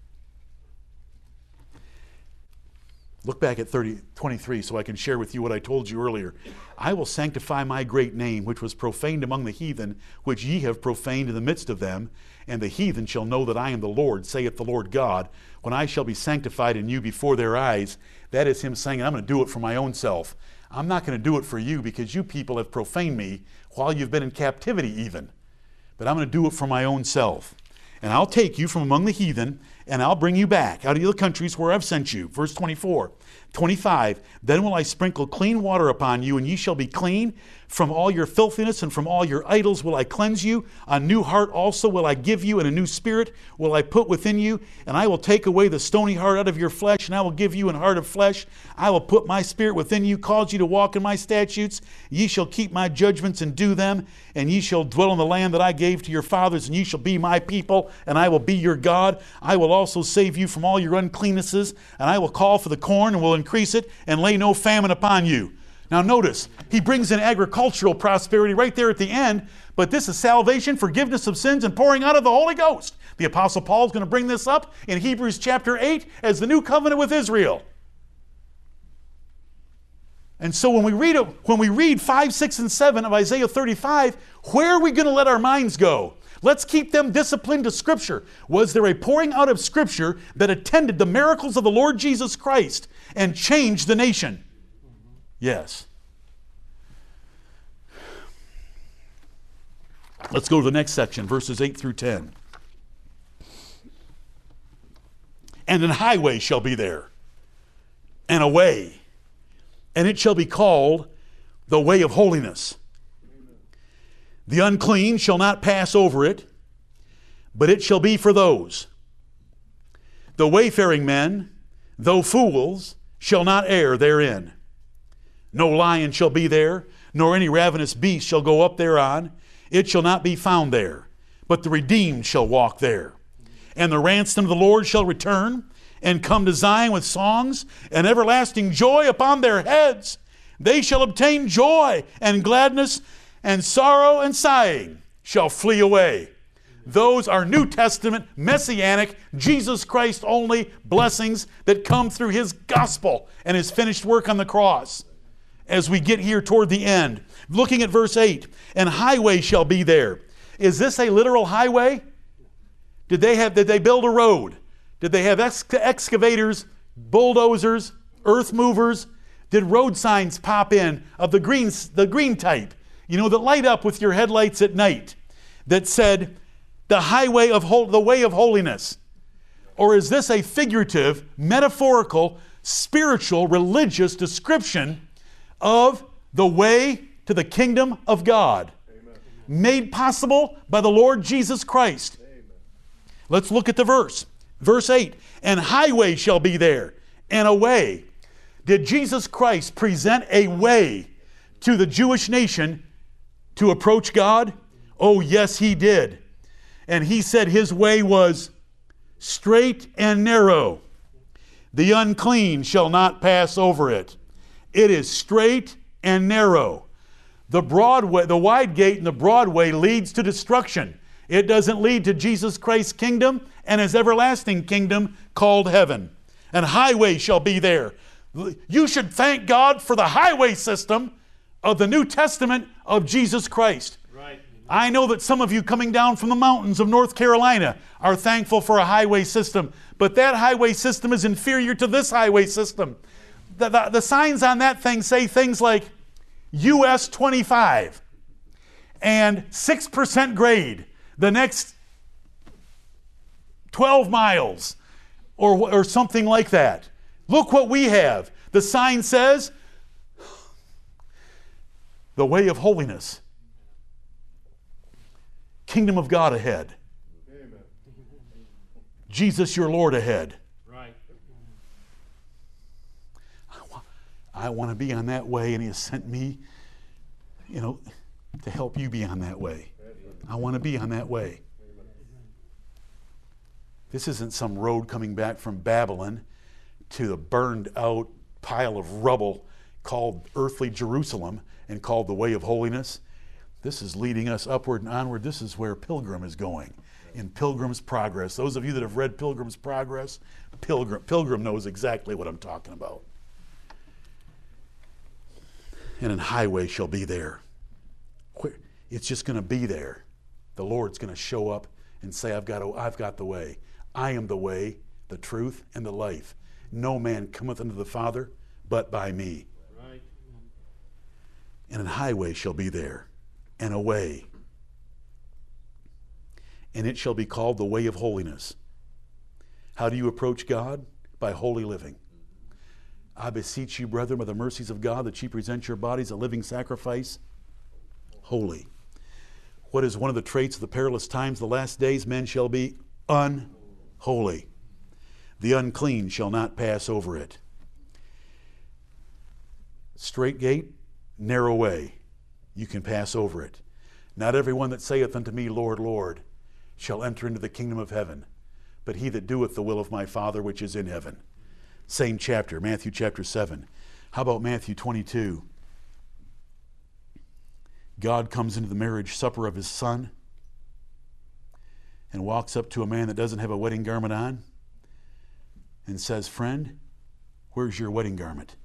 Look 3.24 3.40
back 3.40 3.60
at 3.60 3.70
30, 3.70 4.00
23 4.16 4.64
so 4.64 4.78
I 4.78 4.84
can 4.84 4.96
share 4.96 5.20
with 5.20 5.36
you 5.36 5.44
what 5.44 5.52
I 5.52 5.60
told 5.60 5.88
you 5.88 6.02
earlier. 6.02 6.34
I 6.76 6.94
will 6.94 7.06
sanctify 7.06 7.64
my 7.64 7.84
great 7.84 8.16
name, 8.16 8.46
which 8.46 8.64
was 8.64 8.74
profaned 8.74 9.24
among 9.24 9.44
the 9.44 9.52
heathen, 9.52 10.00
which 10.24 10.44
ye 10.44 10.62
have 10.62 10.82
profaned 10.82 11.30
in 11.30 11.36
the 11.36 11.42
midst 11.42 11.70
of 11.70 11.80
them. 11.80 12.10
And 12.48 12.60
the 12.60 12.68
heathen 12.68 13.06
shall 13.06 13.26
know 13.26 13.46
that 13.46 13.58
I 13.58 13.70
am 13.70 13.82
the 13.82 13.88
Lord, 13.88 14.26
saith 14.26 14.58
the 14.58 14.64
Lord 14.64 14.90
God, 14.90 15.30
when 15.62 15.72
I 15.72 15.86
shall 15.86 16.04
be 16.04 16.16
sanctified 16.16 16.76
in 16.76 16.90
you 16.90 17.00
before 17.00 17.36
their 17.36 17.56
eyes. 17.56 18.00
That 18.32 18.48
is 18.48 18.64
Him 18.64 18.74
saying, 18.74 19.04
I'm 19.04 19.14
going 19.14 19.24
to 19.24 19.28
do 19.28 19.44
it 19.44 19.50
for 19.50 19.60
my 19.60 19.76
own 19.76 19.94
self. 19.94 20.36
I'm 20.74 20.88
not 20.88 21.06
going 21.06 21.18
to 21.18 21.24
do 21.24 21.38
it 21.38 21.46
for 21.46 21.60
you 21.60 21.82
because 21.82 22.16
you 22.16 22.24
people 22.24 22.58
have 22.58 22.72
profaned 22.72 23.18
me 23.18 23.42
while 23.72 23.94
you've 23.94 24.12
been 24.12 24.24
in 24.24 24.32
captivity, 24.32 24.90
even. 25.02 25.30
But 25.98 26.08
I'm 26.08 26.16
going 26.16 26.28
to 26.28 26.32
do 26.32 26.48
it 26.48 26.54
for 26.54 26.68
my 26.68 26.84
own 26.84 27.04
self. 27.04 27.56
And 28.02 28.12
I'll 28.12 28.26
take 28.26 28.58
you 28.58 28.68
from 28.68 28.82
among 28.82 29.06
the 29.06 29.12
heathen 29.12 29.60
and 29.88 30.02
I'll 30.02 30.16
bring 30.16 30.36
you 30.36 30.48
back 30.48 30.86
out 30.86 30.98
of 30.98 31.04
the 31.04 31.14
countries 31.14 31.58
where 31.58 31.72
I've 31.72 31.84
sent 31.84 32.14
you. 32.14 32.28
Verse 32.28 32.54
24. 32.54 33.12
25 33.54 34.22
Then 34.44 34.64
will 34.64 34.74
I 34.74 34.84
sprinkle 34.84 35.28
clean 35.28 35.62
water 35.62 35.90
upon 35.90 36.24
you, 36.24 36.38
and 36.38 36.48
ye 36.48 36.56
shall 36.56 36.76
be 36.76 36.88
clean. 36.88 37.34
From 37.68 37.90
all 37.90 38.12
your 38.12 38.26
filthiness 38.26 38.84
and 38.84 38.92
from 38.92 39.08
all 39.08 39.24
your 39.24 39.50
idols 39.50 39.82
will 39.82 39.96
I 39.96 40.04
cleanse 40.04 40.44
you. 40.44 40.66
A 40.90 41.00
new 41.00 41.24
heart 41.24 41.52
also 41.52 41.88
will 41.88 42.06
I 42.06 42.16
give 42.16 42.44
you, 42.44 42.60
and 42.60 42.68
a 42.68 42.72
new 42.72 42.86
spirit 42.86 43.34
will 43.58 43.74
I 43.74 43.82
put 43.82 44.10
within 44.10 44.38
you. 44.38 44.60
And 44.86 44.98
I 44.98 45.08
will 45.08 45.18
take 45.18 45.46
away 45.46 45.70
the 45.70 45.80
stony 45.80 46.14
heart 46.14 46.38
out 46.38 46.50
of 46.50 46.58
your 46.58 46.70
flesh, 46.70 47.08
and 47.08 47.16
I 47.16 47.22
will 47.22 47.32
give 47.32 47.56
you 47.56 47.70
an 47.70 47.76
heart 47.76 47.98
of 47.98 48.06
flesh. 48.06 48.46
I 48.76 48.90
will 48.90 49.00
put 49.00 49.26
my 49.26 49.42
spirit 49.42 49.74
within 49.74 50.04
you, 50.04 50.18
cause 50.18 50.52
you 50.52 50.60
to 50.60 50.66
walk 50.66 50.98
in 50.98 51.04
my 51.04 51.16
statutes. 51.16 51.80
Ye 52.10 52.28
shall 52.28 52.46
keep 52.46 52.74
my 52.74 52.90
judgments 52.90 53.42
and 53.42 53.56
do 53.56 53.74
them, 53.74 54.06
and 54.36 54.50
ye 54.50 54.60
shall 54.60 54.84
dwell 54.84 55.14
in 55.14 55.18
the 55.18 55.26
land 55.26 55.54
that 55.54 55.62
I 55.62 55.72
gave 55.72 56.02
to 56.04 56.12
your 56.12 56.24
fathers, 56.24 56.68
and 56.68 56.76
ye 56.76 56.84
shall 56.84 57.00
be 57.00 57.18
my 57.18 57.40
people, 57.40 57.90
and 58.06 58.18
I 58.18 58.28
will 58.28 58.40
be 58.40 58.56
your 58.56 58.76
God. 58.76 59.24
I 59.42 59.56
will 59.56 59.71
also 59.72 60.02
save 60.02 60.38
you 60.38 60.48
from 60.48 60.66
all 60.66 60.80
your 60.80 60.94
uncleannesses, 60.94 61.76
and 62.00 62.10
I 62.10 62.18
will 62.18 62.30
call 62.30 62.58
for 62.58 62.70
the 62.70 62.78
corn, 62.78 63.14
and 63.14 63.24
will 63.24 63.36
increase 63.36 63.76
it, 63.76 63.90
and 64.08 64.22
lay 64.22 64.38
no 64.38 64.54
famine 64.54 64.92
upon 64.92 65.26
you. 65.26 65.54
Now, 65.92 66.02
notice, 66.02 66.48
he 66.70 66.80
brings 66.80 67.12
in 67.12 67.20
agricultural 67.20 67.96
prosperity 67.96 68.54
right 68.54 68.74
there 68.74 68.90
at 68.90 68.98
the 68.98 69.10
end, 69.10 69.48
but 69.76 69.92
this 69.92 70.08
is 70.08 70.18
salvation, 70.18 70.78
forgiveness 70.78 71.28
of 71.28 71.38
sins, 71.38 71.66
and 71.66 71.76
pouring 71.76 72.04
out 72.04 72.16
of 72.16 72.24
the 72.24 72.30
Holy 72.30 72.56
Ghost. 72.56 72.96
The 73.18 73.26
Apostle 73.26 73.62
Paul 73.62 73.86
is 73.86 73.92
going 73.92 74.06
to 74.06 74.10
bring 74.10 74.28
this 74.28 74.48
up 74.48 74.74
in 74.88 75.00
Hebrews 75.00 75.38
chapter 75.38 75.78
8 75.78 76.06
as 76.24 76.40
the 76.40 76.48
new 76.48 76.62
covenant 76.62 76.98
with 76.98 77.12
Israel. 77.12 77.62
And 80.40 80.56
so 80.56 80.72
when 80.72 80.84
we 80.84 80.94
read 80.94 81.18
when 81.44 81.60
we 81.60 81.70
read 81.70 82.02
5, 82.02 82.34
6, 82.34 82.60
and 82.60 82.72
7 82.72 83.06
of 83.06 83.14
Isaiah 83.14 83.48
35, 83.48 84.16
where 84.52 84.72
are 84.72 84.82
we 84.82 84.92
going 84.92 85.06
to 85.06 85.12
let 85.12 85.28
our 85.28 85.38
minds 85.38 85.78
go? 85.78 86.16
Let's 86.42 86.66
keep 86.66 86.92
them 86.92 87.12
disciplined 87.12 87.66
to 87.66 87.72
Scripture. 87.72 88.24
Was 88.48 88.74
there 88.74 88.86
a 88.88 88.96
pouring 88.96 89.34
out 89.34 89.50
of 89.50 89.60
Scripture 89.60 90.20
that 90.36 90.50
attended 90.50 90.98
the 90.98 91.06
miracles 91.06 91.58
of 91.58 91.64
the 91.64 91.72
Lord 91.72 91.98
Jesus 91.98 92.36
Christ 92.36 92.88
and 93.16 93.36
changed 93.36 93.88
the 93.88 93.96
nation? 93.96 94.44
Yes. 95.40 95.88
Let's 100.32 100.48
go 100.48 100.60
to 100.60 100.66
the 100.66 100.72
next 100.72 100.92
section, 100.92 101.28
verses 101.28 101.60
8 101.60 101.76
through 101.76 101.94
10. 101.94 102.34
And 105.68 105.84
an 105.84 105.90
highway 105.92 106.40
shall 106.40 106.60
be 106.60 106.76
there, 106.76 107.12
and 108.28 108.44
a 108.44 108.48
way, 108.48 109.02
and 109.96 110.08
it 110.08 110.18
shall 110.18 110.36
be 110.36 110.46
called 110.46 111.08
the 111.68 111.80
way 111.80 112.02
of 112.02 112.12
holiness. 112.12 112.76
The 114.48 114.60
unclean 114.60 115.18
shall 115.18 115.38
not 115.38 115.62
pass 115.62 115.96
over 115.96 116.26
it, 116.26 116.48
but 117.54 117.70
it 117.70 117.84
shall 117.84 118.00
be 118.00 118.18
for 118.18 118.34
those. 118.34 118.88
The 120.38 120.48
wayfaring 120.48 121.06
men, 121.06 121.52
though 121.98 122.22
fools, 122.22 122.96
shall 123.20 123.44
not 123.44 123.66
err 123.68 123.98
therein. 123.98 124.54
No 125.54 125.70
lion 125.70 126.12
shall 126.12 126.30
be 126.30 126.48
there, 126.48 126.88
nor 127.14 127.36
any 127.36 127.50
ravenous 127.50 127.94
beast 127.94 128.28
shall 128.28 128.42
go 128.42 128.62
up 128.62 128.78
thereon. 128.78 129.32
It 129.70 129.88
shall 129.88 130.02
not 130.02 130.24
be 130.24 130.36
found 130.36 130.74
there, 130.74 131.08
but 131.48 131.64
the 131.64 131.70
redeemed 131.70 132.26
shall 132.26 132.48
walk 132.48 132.80
there. 132.80 133.14
And 133.76 133.92
the 133.92 134.00
ransom 134.00 134.46
of 134.46 134.50
the 134.50 134.56
Lord 134.56 134.88
shall 134.88 135.06
return 135.06 135.66
and 136.02 136.24
come 136.24 136.46
to 136.46 136.54
Zion 136.54 136.92
with 136.92 137.04
songs 137.04 137.66
and 137.92 138.08
everlasting 138.08 138.72
joy 138.72 139.08
upon 139.08 139.42
their 139.42 139.62
heads. 139.62 140.18
They 140.60 140.82
shall 140.82 141.04
obtain 141.04 141.48
joy 141.48 142.04
and 142.20 142.44
gladness, 142.44 143.02
and 143.44 143.64
sorrow 143.64 144.20
and 144.20 144.36
sighing 144.36 145.02
shall 145.24 145.50
flee 145.50 145.80
away. 145.80 146.30
Those 146.86 147.28
are 147.28 147.46
New 147.46 147.68
Testament, 147.68 148.26
messianic, 148.36 149.16
Jesus 149.36 149.86
Christ 149.86 150.24
only 150.26 150.72
blessings 150.84 151.48
that 151.66 151.84
come 151.84 152.10
through 152.10 152.30
His 152.30 152.54
gospel 152.54 153.28
and 153.46 153.56
His 153.56 153.70
finished 153.70 154.04
work 154.04 154.28
on 154.28 154.38
the 154.38 154.46
cross 154.46 155.04
as 155.68 155.90
we 155.90 156.00
get 156.00 156.20
here 156.20 156.42
toward 156.42 156.70
the 156.70 156.84
end. 156.84 157.24
Looking 157.50 157.82
at 157.84 157.90
verse 157.90 158.18
8, 158.18 158.48
and 158.76 158.90
highway 158.90 159.42
shall 159.42 159.66
be 159.66 159.84
there. 159.84 160.22
Is 160.60 160.80
this 160.80 161.00
a 161.00 161.10
literal 161.10 161.46
highway? 161.46 162.02
Did 163.08 163.22
they 163.22 163.36
have 163.36 163.54
did 163.54 163.68
they 163.68 163.80
build 163.80 164.06
a 164.06 164.10
road? 164.10 164.58
Did 165.00 165.12
they 165.12 165.24
have 165.24 165.40
ex- 165.40 165.66
excavators, 165.74 166.66
bulldozers, 166.96 167.94
earth 168.26 168.54
movers? 168.54 169.08
Did 169.50 169.64
road 169.64 169.98
signs 169.98 170.40
pop 170.40 170.72
in 170.72 171.04
of 171.20 171.32
the 171.32 171.40
green 171.40 171.72
the 171.96 172.08
green 172.08 172.36
type? 172.36 172.74
You 173.12 173.18
know 173.18 173.28
that 173.28 173.40
light 173.40 173.66
up 173.66 173.84
with 173.84 174.02
your 174.02 174.14
headlights 174.14 174.62
at 174.62 174.74
night 174.74 175.16
that 175.68 175.86
said 175.86 176.38
the 176.88 177.02
highway 177.02 177.52
of 177.52 177.64
hol- 177.64 177.88
the 177.88 178.00
way 178.00 178.22
of 178.22 178.32
holiness. 178.32 179.00
Or 179.76 179.98
is 179.98 180.08
this 180.08 180.30
a 180.30 180.42
figurative, 180.42 181.26
metaphorical, 181.38 182.38
spiritual, 182.64 183.50
religious 183.50 184.16
description 184.16 185.10
of 185.60 186.06
the 186.34 186.48
way 186.48 187.10
to 187.26 187.34
the 187.34 187.44
kingdom 187.44 187.98
of 188.08 188.24
God, 188.24 188.72
Amen. 188.90 189.20
made 189.46 189.92
possible 189.92 190.56
by 190.70 190.80
the 190.80 190.90
Lord 190.90 191.22
Jesus 191.22 191.66
Christ. 191.66 192.18
Amen. 192.22 192.46
Let's 193.28 193.52
look 193.52 193.68
at 193.68 193.76
the 193.76 193.84
verse. 193.84 194.26
Verse 194.62 194.90
8 194.90 195.16
And 195.44 195.60
highway 195.60 196.16
shall 196.16 196.40
be 196.40 196.56
there, 196.56 196.94
and 197.30 197.46
a 197.46 197.54
way. 197.54 198.06
Did 198.66 198.86
Jesus 198.86 199.28
Christ 199.28 199.76
present 199.76 200.24
a 200.32 200.48
way 200.48 201.10
to 201.60 201.76
the 201.76 201.86
Jewish 201.86 202.30
nation 202.30 202.84
to 203.56 203.72
approach 203.72 204.14
God? 204.14 204.54
Oh, 205.00 205.20
yes, 205.20 205.60
he 205.60 205.76
did. 205.76 206.20
And 206.88 207.06
he 207.06 207.22
said 207.22 207.48
his 207.48 207.74
way 207.74 208.04
was 208.04 208.52
straight 209.20 209.88
and 209.98 210.24
narrow. 210.24 210.82
The 211.74 211.92
unclean 211.92 212.64
shall 212.64 212.90
not 212.90 213.22
pass 213.22 213.58
over 213.58 213.90
it. 213.90 214.18
It 214.74 214.92
is 214.92 215.10
straight 215.10 215.76
and 216.04 216.28
narrow. 216.28 216.86
The 217.50 217.62
broad 217.62 218.06
way, 218.06 218.26
the 218.26 218.38
wide 218.38 218.76
gate 218.76 218.98
and 218.98 219.06
the 219.06 219.12
broad 219.12 219.48
way 219.48 219.72
leads 219.72 220.14
to 220.14 220.24
destruction. 220.24 221.00
It 221.28 221.44
doesn't 221.44 221.82
lead 221.82 222.04
to 222.06 222.14
Jesus 222.14 222.58
Christ's 222.58 222.94
kingdom 222.94 223.46
and 223.66 223.80
his 223.80 223.96
everlasting 223.96 224.66
kingdom 224.66 225.18
called 225.34 225.70
heaven. 225.70 226.10
And 226.54 226.66
highway 226.66 227.18
shall 227.18 227.40
be 227.40 227.60
there. 227.60 227.94
You 228.68 228.88
should 228.88 229.14
thank 229.14 229.48
God 229.48 229.82
for 229.82 229.96
the 229.96 230.08
highway 230.08 230.56
system 230.56 231.12
of 231.64 231.78
the 231.78 231.88
New 231.88 232.06
Testament 232.06 232.68
of 232.86 233.06
Jesus 233.06 233.48
Christ. 233.48 233.98
Right. 234.14 234.40
I 234.70 234.90
know 234.90 235.08
that 235.08 235.22
some 235.22 235.42
of 235.42 235.52
you 235.52 235.62
coming 235.64 235.92
down 235.92 236.16
from 236.16 236.30
the 236.30 236.36
mountains 236.36 236.80
of 236.80 236.88
North 236.88 237.16
Carolina 237.16 237.78
are 238.00 238.16
thankful 238.16 238.62
for 238.62 238.78
a 238.78 238.86
highway 238.86 239.24
system, 239.24 239.74
but 239.98 240.16
that 240.16 240.36
highway 240.36 240.74
system 240.74 241.14
is 241.14 241.26
inferior 241.26 241.76
to 241.76 241.88
this 241.88 242.10
highway 242.10 242.46
system 242.46 242.96
the, 243.62 243.70
the, 243.70 243.90
the 243.90 244.02
signs 244.02 244.44
on 244.44 244.58
that 244.58 244.82
thing 244.82 245.02
say 245.02 245.28
things 245.28 245.62
like 245.62 245.84
US 246.52 247.08
25 247.08 248.02
and 249.02 249.50
6% 249.50 250.36
grade 250.36 250.86
the 251.18 251.32
next 251.32 251.76
12 253.72 254.10
miles 254.10 254.76
or, 255.38 255.72
or 255.72 255.84
something 255.84 256.26
like 256.26 256.50
that. 256.50 256.90
Look 257.28 257.54
what 257.54 257.70
we 257.70 257.86
have. 257.86 258.32
The 258.52 258.62
sign 258.62 259.02
says, 259.02 259.52
the 262.22 262.26
way 262.28 262.50
of 262.50 262.60
holiness. 262.60 263.20
Kingdom 265.66 265.98
of 265.98 266.08
God 266.08 266.34
ahead. 266.34 266.76
Jesus, 269.10 269.58
your 269.58 269.72
Lord, 269.72 269.96
ahead. 269.96 270.36
Right. 270.68 270.94
I 274.36 274.50
want 274.50 274.70
to 274.70 274.76
be 274.76 274.94
on 274.94 275.08
that 275.08 275.26
way, 275.26 275.56
and 275.56 275.64
He 275.64 275.68
has 275.70 275.80
sent 275.80 276.08
me, 276.08 276.38
you 277.48 277.60
know, 277.60 277.80
to 278.44 278.52
help 278.52 278.78
you 278.78 278.88
be 278.88 279.04
on 279.04 279.18
that 279.22 279.42
way. 279.42 279.72
I 280.30 280.36
want 280.36 280.54
to 280.54 280.60
be 280.60 280.78
on 280.78 280.90
that 280.90 281.10
way. 281.10 281.42
This 283.90 284.08
isn't 284.08 284.32
some 284.32 284.56
road 284.56 284.88
coming 284.88 285.16
back 285.16 285.40
from 285.40 285.58
Babylon 285.58 286.22
to 286.92 287.08
the 287.08 287.18
burned 287.18 287.70
out 287.76 288.10
pile 288.44 288.78
of 288.78 289.04
rubble 289.04 289.48
called 289.82 290.30
earthly 290.36 290.70
Jerusalem 290.70 291.42
and 291.72 291.82
called 291.82 292.08
the 292.08 292.14
way 292.14 292.34
of 292.34 292.44
holiness. 292.44 293.00
This 293.62 293.82
is 293.82 293.96
leading 293.96 294.28
us 294.28 294.46
upward 294.46 294.82
and 294.82 294.92
onward. 294.92 295.24
This 295.24 295.42
is 295.42 295.58
where 295.58 295.74
Pilgrim 295.74 296.24
is 296.24 296.36
going 296.36 296.74
in 297.14 297.30
Pilgrim's 297.30 297.80
Progress. 297.80 298.36
Those 298.36 298.58
of 298.58 298.66
you 298.66 298.74
that 298.74 298.82
have 298.82 298.98
read 298.98 299.18
Pilgrim's 299.18 299.56
Progress, 299.56 300.20
Pilgrim, 300.60 301.02
Pilgrim 301.04 301.44
knows 301.44 301.66
exactly 301.66 302.14
what 302.14 302.28
I'm 302.28 302.38
talking 302.38 302.74
about. 302.74 303.04
And 306.02 306.12
an 306.12 306.20
highway 306.20 306.68
shall 306.68 306.88
be 306.88 307.06
there. 307.06 307.42
It's 308.90 309.08
just 309.08 309.24
going 309.24 309.38
to 309.38 309.42
be 309.42 309.66
there. 309.66 310.04
The 310.58 310.66
Lord's 310.66 310.98
going 310.98 311.14
to 311.14 311.20
show 311.20 311.50
up 311.50 311.68
and 312.02 312.14
say, 312.14 312.34
I've 312.34 312.44
got, 312.44 312.62
a, 312.62 312.74
I've 312.74 312.98
got 312.98 313.16
the 313.16 313.24
way. 313.24 313.60
I 313.96 314.12
am 314.12 314.28
the 314.28 314.36
way, 314.36 314.80
the 315.08 315.18
truth, 315.18 315.64
and 315.74 315.86
the 315.86 315.94
life. 315.94 316.36
No 316.74 317.00
man 317.00 317.28
cometh 317.28 317.62
unto 317.62 317.76
the 317.76 317.86
Father 317.86 318.32
but 318.68 318.92
by 318.92 319.14
me. 319.14 319.46
And 321.72 321.80
an 321.80 321.88
highway 321.88 322.34
shall 322.34 322.54
be 322.54 322.70
there, 322.70 323.08
and 323.58 323.74
a 323.74 323.80
way. 323.80 324.26
And 326.76 326.86
it 326.86 326.98
shall 326.98 327.14
be 327.14 327.26
called 327.26 327.58
the 327.58 327.66
way 327.66 327.86
of 327.86 327.96
holiness. 327.96 328.56
How 329.76 329.88
do 329.90 329.96
you 329.96 330.08
approach 330.08 330.48
God? 330.48 330.86
By 331.18 331.32
holy 331.32 331.64
living. 331.64 331.96
I 333.16 333.30
beseech 333.30 333.80
you, 333.80 333.88
brethren, 333.88 334.20
by 334.20 334.26
the 334.26 334.34
mercies 334.34 334.70
of 334.70 334.82
God, 334.82 335.06
that 335.06 335.22
ye 335.22 335.30
present 335.30 335.68
your 335.68 335.78
bodies 335.78 336.12
a 336.12 336.16
living 336.16 336.44
sacrifice, 336.44 337.20
holy. 338.24 338.68
What 339.72 339.86
is 339.86 339.98
one 339.98 340.10
of 340.10 340.16
the 340.16 340.22
traits 340.22 340.56
of 340.56 340.62
the 340.62 340.68
perilous 340.68 341.08
times, 341.08 341.40
the 341.40 341.48
last 341.48 341.80
days? 341.80 342.06
Men 342.06 342.26
shall 342.26 342.50
be 342.50 342.76
unholy. 343.08 344.48
The 345.40 345.54
unclean 345.54 346.10
shall 346.10 346.30
not 346.30 346.58
pass 346.58 346.90
over 346.90 347.16
it. 347.16 347.38
Straight 349.96 350.40
gate, 350.40 350.72
narrow 351.22 351.56
way, 351.56 351.96
you 352.56 352.68
can 352.68 352.82
pass 352.82 353.16
over 353.16 353.44
it. 353.44 353.62
Not 354.16 354.36
everyone 354.36 354.72
that 354.72 354.82
saith 354.82 355.16
unto 355.16 355.32
me, 355.32 355.48
Lord, 355.50 355.80
Lord, 355.80 356.22
shall 356.76 357.04
enter 357.04 357.28
into 357.28 357.40
the 357.40 357.50
kingdom 357.50 357.78
of 357.78 357.92
heaven, 357.92 358.26
but 358.84 358.98
he 358.98 359.08
that 359.10 359.28
doeth 359.28 359.56
the 359.56 359.64
will 359.64 359.80
of 359.80 359.92
my 359.92 360.06
Father 360.06 360.42
which 360.42 360.62
is 360.62 360.76
in 360.76 360.88
heaven. 360.88 361.22
Same 361.88 362.18
chapter, 362.18 362.60
Matthew 362.60 362.92
chapter 362.92 363.24
7. 363.24 363.68
How 364.12 364.24
about 364.24 364.42
Matthew 364.42 364.76
22? 364.76 365.44
God 368.00 368.32
comes 368.32 368.58
into 368.58 368.68
the 368.68 368.76
marriage 368.76 369.16
supper 369.16 369.46
of 369.46 369.56
his 369.56 369.68
son 369.68 370.10
and 372.12 372.26
walks 372.26 372.58
up 372.58 372.70
to 372.72 372.84
a 372.84 372.88
man 372.88 373.08
that 373.08 373.14
doesn't 373.14 373.40
have 373.40 373.52
a 373.52 373.58
wedding 373.58 373.84
garment 373.84 374.12
on 374.12 374.44
and 375.86 376.02
says, 376.02 376.28
Friend, 376.28 376.80
where's 377.52 377.80
your 377.80 377.92
wedding 377.92 378.16
garment? 378.16 378.56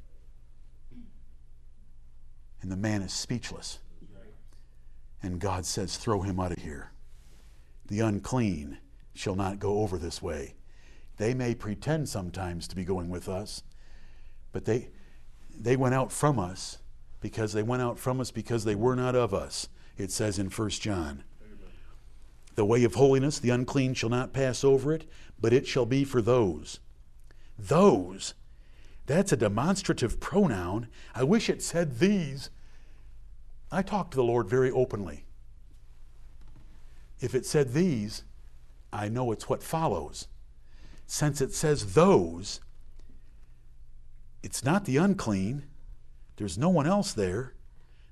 And 2.67 2.73
the 2.73 2.77
man 2.77 3.01
is 3.01 3.13
speechless. 3.13 3.79
And 5.23 5.39
God 5.39 5.65
says, 5.65 5.97
Throw 5.97 6.23
him 6.23 6.41
out 6.41 6.51
of 6.51 6.59
here. 6.59 6.91
The 7.87 8.01
unclean 8.01 8.79
shall 9.15 9.37
not 9.37 9.61
go 9.61 9.83
over 9.83 9.99
this 9.99 10.21
way. 10.21 10.55
They 11.17 11.33
may 11.33 11.55
pretend 11.55 12.09
sometimes 12.09 12.67
to 12.67 12.75
be 12.75 12.85
going 12.85 13.09
with 13.09 13.29
us, 13.29 13.63
but 14.51 14.65
they, 14.65 14.89
they 15.57 15.77
went 15.77 15.95
out 15.95 16.11
from 16.11 16.41
us 16.41 16.79
because 17.21 17.53
they 17.53 17.63
went 17.63 17.83
out 17.83 18.01
from 18.01 18.21
us 18.21 18.33
because 18.33 18.65
they 18.65 18.75
were 18.75 18.97
not 18.97 19.15
of 19.15 19.33
us, 19.33 19.69
it 19.97 20.11
says 20.11 20.37
in 20.37 20.51
1 20.51 20.71
John. 20.71 21.23
The 22.57 22.65
way 22.65 22.83
of 22.83 22.97
holiness, 22.97 23.39
the 23.39 23.51
unclean 23.51 23.95
shall 23.95 24.11
not 24.11 24.33
pass 24.33 24.65
over 24.65 24.93
it, 24.93 25.09
but 25.41 25.53
it 25.53 25.69
shall 25.69 25.87
be 25.87 26.03
for 26.03 26.21
those. 26.21 26.81
Those. 27.57 28.35
That's 29.07 29.31
a 29.31 29.37
demonstrative 29.37 30.19
pronoun. 30.19 30.89
I 31.15 31.23
wish 31.23 31.49
it 31.49 31.63
said 31.63 32.01
these. 32.01 32.51
I 33.71 33.83
talk 33.83 34.11
to 34.11 34.17
the 34.17 34.23
Lord 34.23 34.49
very 34.49 34.71
openly. 34.71 35.25
If 37.21 37.35
it 37.35 37.47
said 37.47 37.73
these, 37.73 38.25
I 38.93 39.09
know 39.09 39.33
it's 39.33 39.49
what 39.49 39.63
follows. 39.63 40.29
Since 41.07 41.41
it 41.41 41.53
says 41.53 41.95
those, 41.95 42.61
it's 44.43 44.65
not 44.65 44.85
the 44.85 44.97
unclean. 44.97 45.65
There's 46.37 46.59
no 46.59 46.69
one 46.69 46.87
else 46.87 47.13
there. 47.13 47.55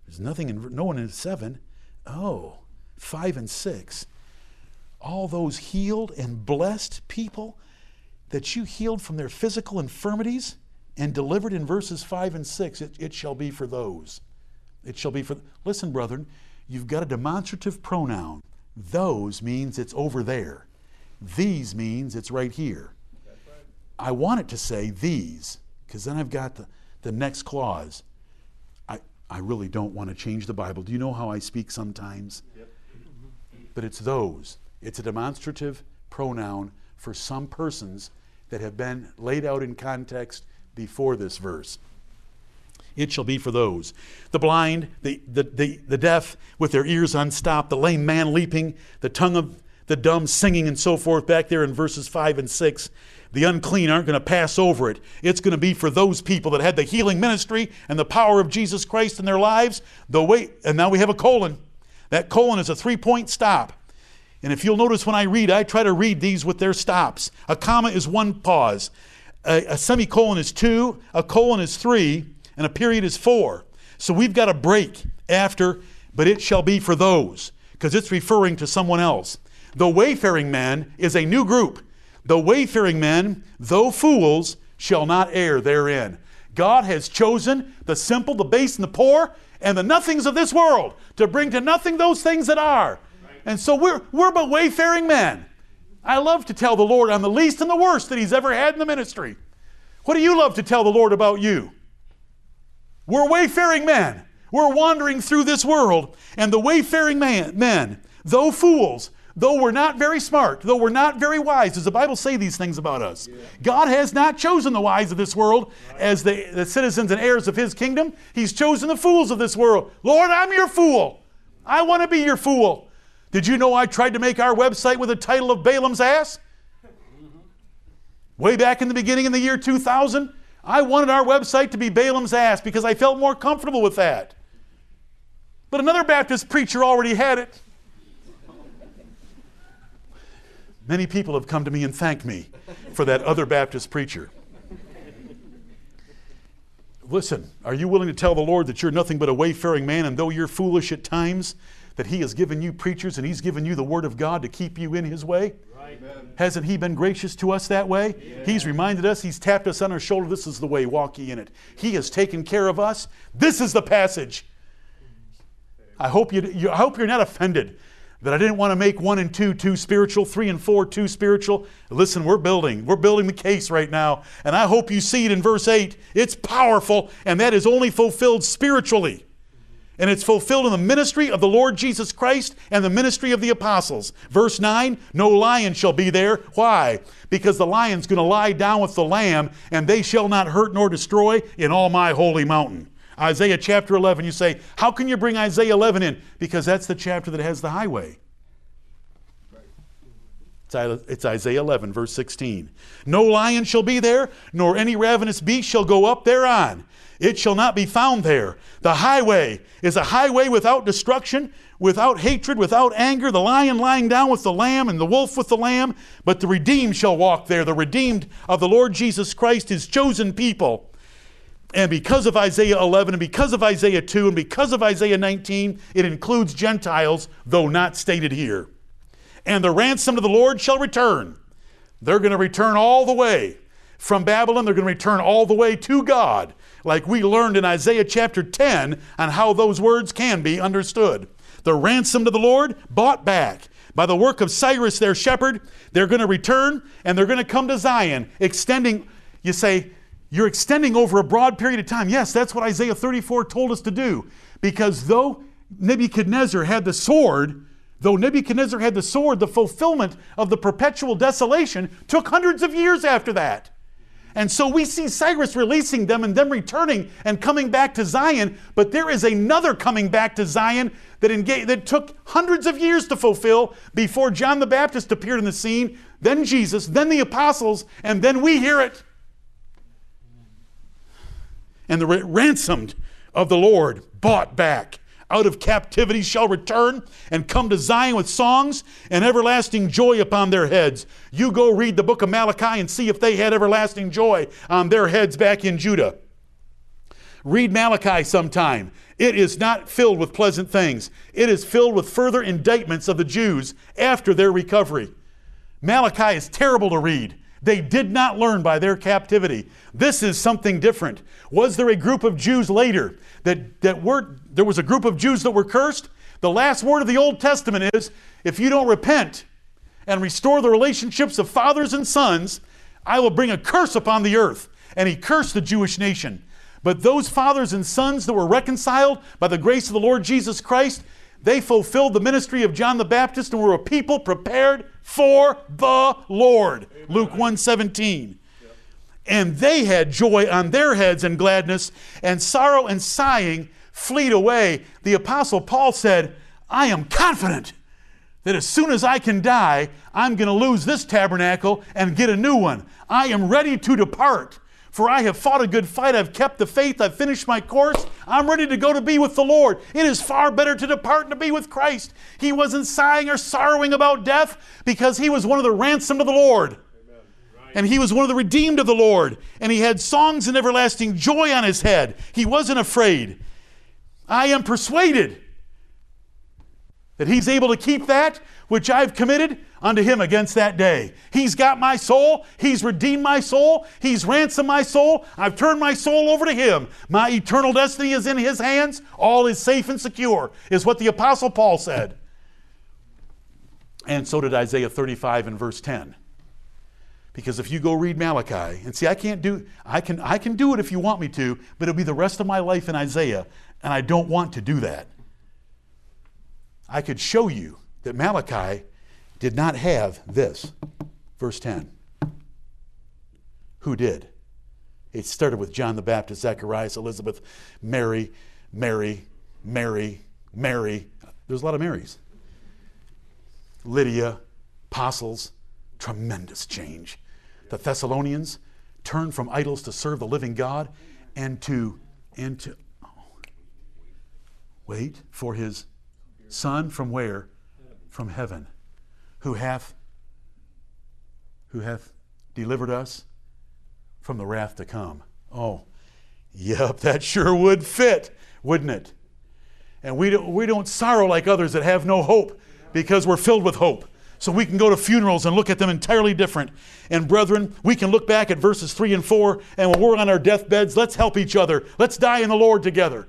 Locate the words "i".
23.98-24.10, 28.88-28.98, 29.30-29.38, 31.30-31.38, 65.16-65.22, 65.50-65.64, 96.04-96.18, 121.66-121.82, 123.74-123.86, 130.66-130.82, 132.84-132.94, 165.98-166.08, 166.70-166.76, 168.32-168.38, 174.56-174.66, 323.06-323.18, 346.70-346.86, 349.04-349.18, 353.08-353.26, 355.10-355.22, 374.28-374.46, 399.06-399.14, 399.84-400.00, 400.20-400.38, 403.92-404.00, 406.88-407.02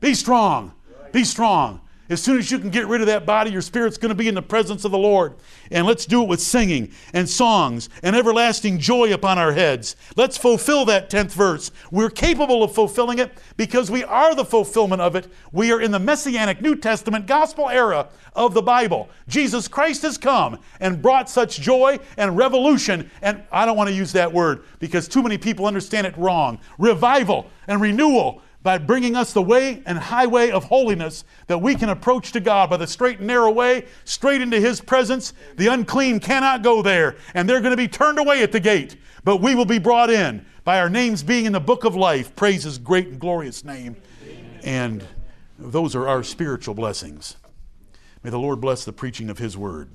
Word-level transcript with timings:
Be 0.00 0.14
strong. 0.14 0.74
Be 1.12 1.24
strong. 1.24 1.80
As 2.10 2.22
soon 2.22 2.38
as 2.38 2.50
you 2.50 2.58
can 2.58 2.70
get 2.70 2.86
rid 2.86 3.02
of 3.02 3.06
that 3.08 3.26
body, 3.26 3.50
your 3.50 3.60
spirit's 3.60 3.98
going 3.98 4.08
to 4.08 4.14
be 4.14 4.28
in 4.28 4.34
the 4.34 4.42
presence 4.42 4.84
of 4.84 4.92
the 4.92 4.98
Lord. 4.98 5.34
And 5.70 5.86
let's 5.86 6.06
do 6.06 6.22
it 6.22 6.28
with 6.28 6.40
singing 6.40 6.92
and 7.12 7.28
songs 7.28 7.90
and 8.02 8.16
everlasting 8.16 8.78
joy 8.78 9.12
upon 9.12 9.38
our 9.38 9.52
heads. 9.52 9.94
Let's 10.16 10.38
fulfill 10.38 10.86
that 10.86 11.10
10th 11.10 11.32
verse. 11.32 11.70
We're 11.90 12.08
capable 12.08 12.62
of 12.62 12.74
fulfilling 12.74 13.18
it 13.18 13.36
because 13.58 13.90
we 13.90 14.04
are 14.04 14.34
the 14.34 14.44
fulfillment 14.44 15.02
of 15.02 15.16
it. 15.16 15.30
We 15.52 15.70
are 15.70 15.80
in 15.80 15.90
the 15.90 15.98
Messianic 15.98 16.62
New 16.62 16.76
Testament 16.76 17.26
gospel 17.26 17.68
era 17.68 18.08
of 18.34 18.54
the 18.54 18.62
Bible. 18.62 19.10
Jesus 19.28 19.68
Christ 19.68 20.02
has 20.02 20.16
come 20.16 20.58
and 20.80 21.02
brought 21.02 21.28
such 21.28 21.60
joy 21.60 21.98
and 22.16 22.38
revolution. 22.38 23.10
And 23.20 23.42
I 23.52 23.66
don't 23.66 23.76
want 23.76 23.90
to 23.90 23.94
use 23.94 24.12
that 24.12 24.32
word 24.32 24.64
because 24.78 25.08
too 25.08 25.22
many 25.22 25.36
people 25.36 25.66
understand 25.66 26.06
it 26.06 26.16
wrong. 26.16 26.58
Revival 26.78 27.50
and 27.66 27.82
renewal 27.82 28.42
by 28.68 28.76
bringing 28.76 29.16
us 29.16 29.32
the 29.32 29.40
way 29.40 29.82
and 29.86 29.96
highway 29.96 30.50
of 30.50 30.64
holiness 30.64 31.24
that 31.46 31.56
we 31.56 31.74
can 31.74 31.88
approach 31.88 32.32
to 32.32 32.38
God 32.38 32.68
by 32.68 32.76
the 32.76 32.86
straight 32.86 33.16
and 33.16 33.26
narrow 33.26 33.50
way, 33.50 33.86
straight 34.04 34.42
into 34.42 34.60
His 34.60 34.78
presence. 34.78 35.32
The 35.56 35.68
unclean 35.68 36.20
cannot 36.20 36.62
go 36.62 36.82
there, 36.82 37.16
and 37.32 37.48
they're 37.48 37.62
going 37.62 37.70
to 37.70 37.78
be 37.78 37.88
turned 37.88 38.18
away 38.18 38.42
at 38.42 38.52
the 38.52 38.60
gate. 38.60 38.96
But 39.24 39.38
we 39.38 39.54
will 39.54 39.64
be 39.64 39.78
brought 39.78 40.10
in 40.10 40.44
by 40.64 40.80
our 40.80 40.90
names 40.90 41.22
being 41.22 41.46
in 41.46 41.54
the 41.54 41.60
book 41.60 41.84
of 41.84 41.96
life. 41.96 42.36
Praise 42.36 42.64
His 42.64 42.76
great 42.76 43.08
and 43.08 43.18
glorious 43.18 43.64
name. 43.64 43.96
And 44.62 45.02
those 45.58 45.96
are 45.96 46.06
our 46.06 46.22
spiritual 46.22 46.74
blessings. 46.74 47.38
May 48.22 48.28
the 48.28 48.38
Lord 48.38 48.60
bless 48.60 48.84
the 48.84 48.92
preaching 48.92 49.30
of 49.30 49.38
His 49.38 49.56
word. 49.56 49.88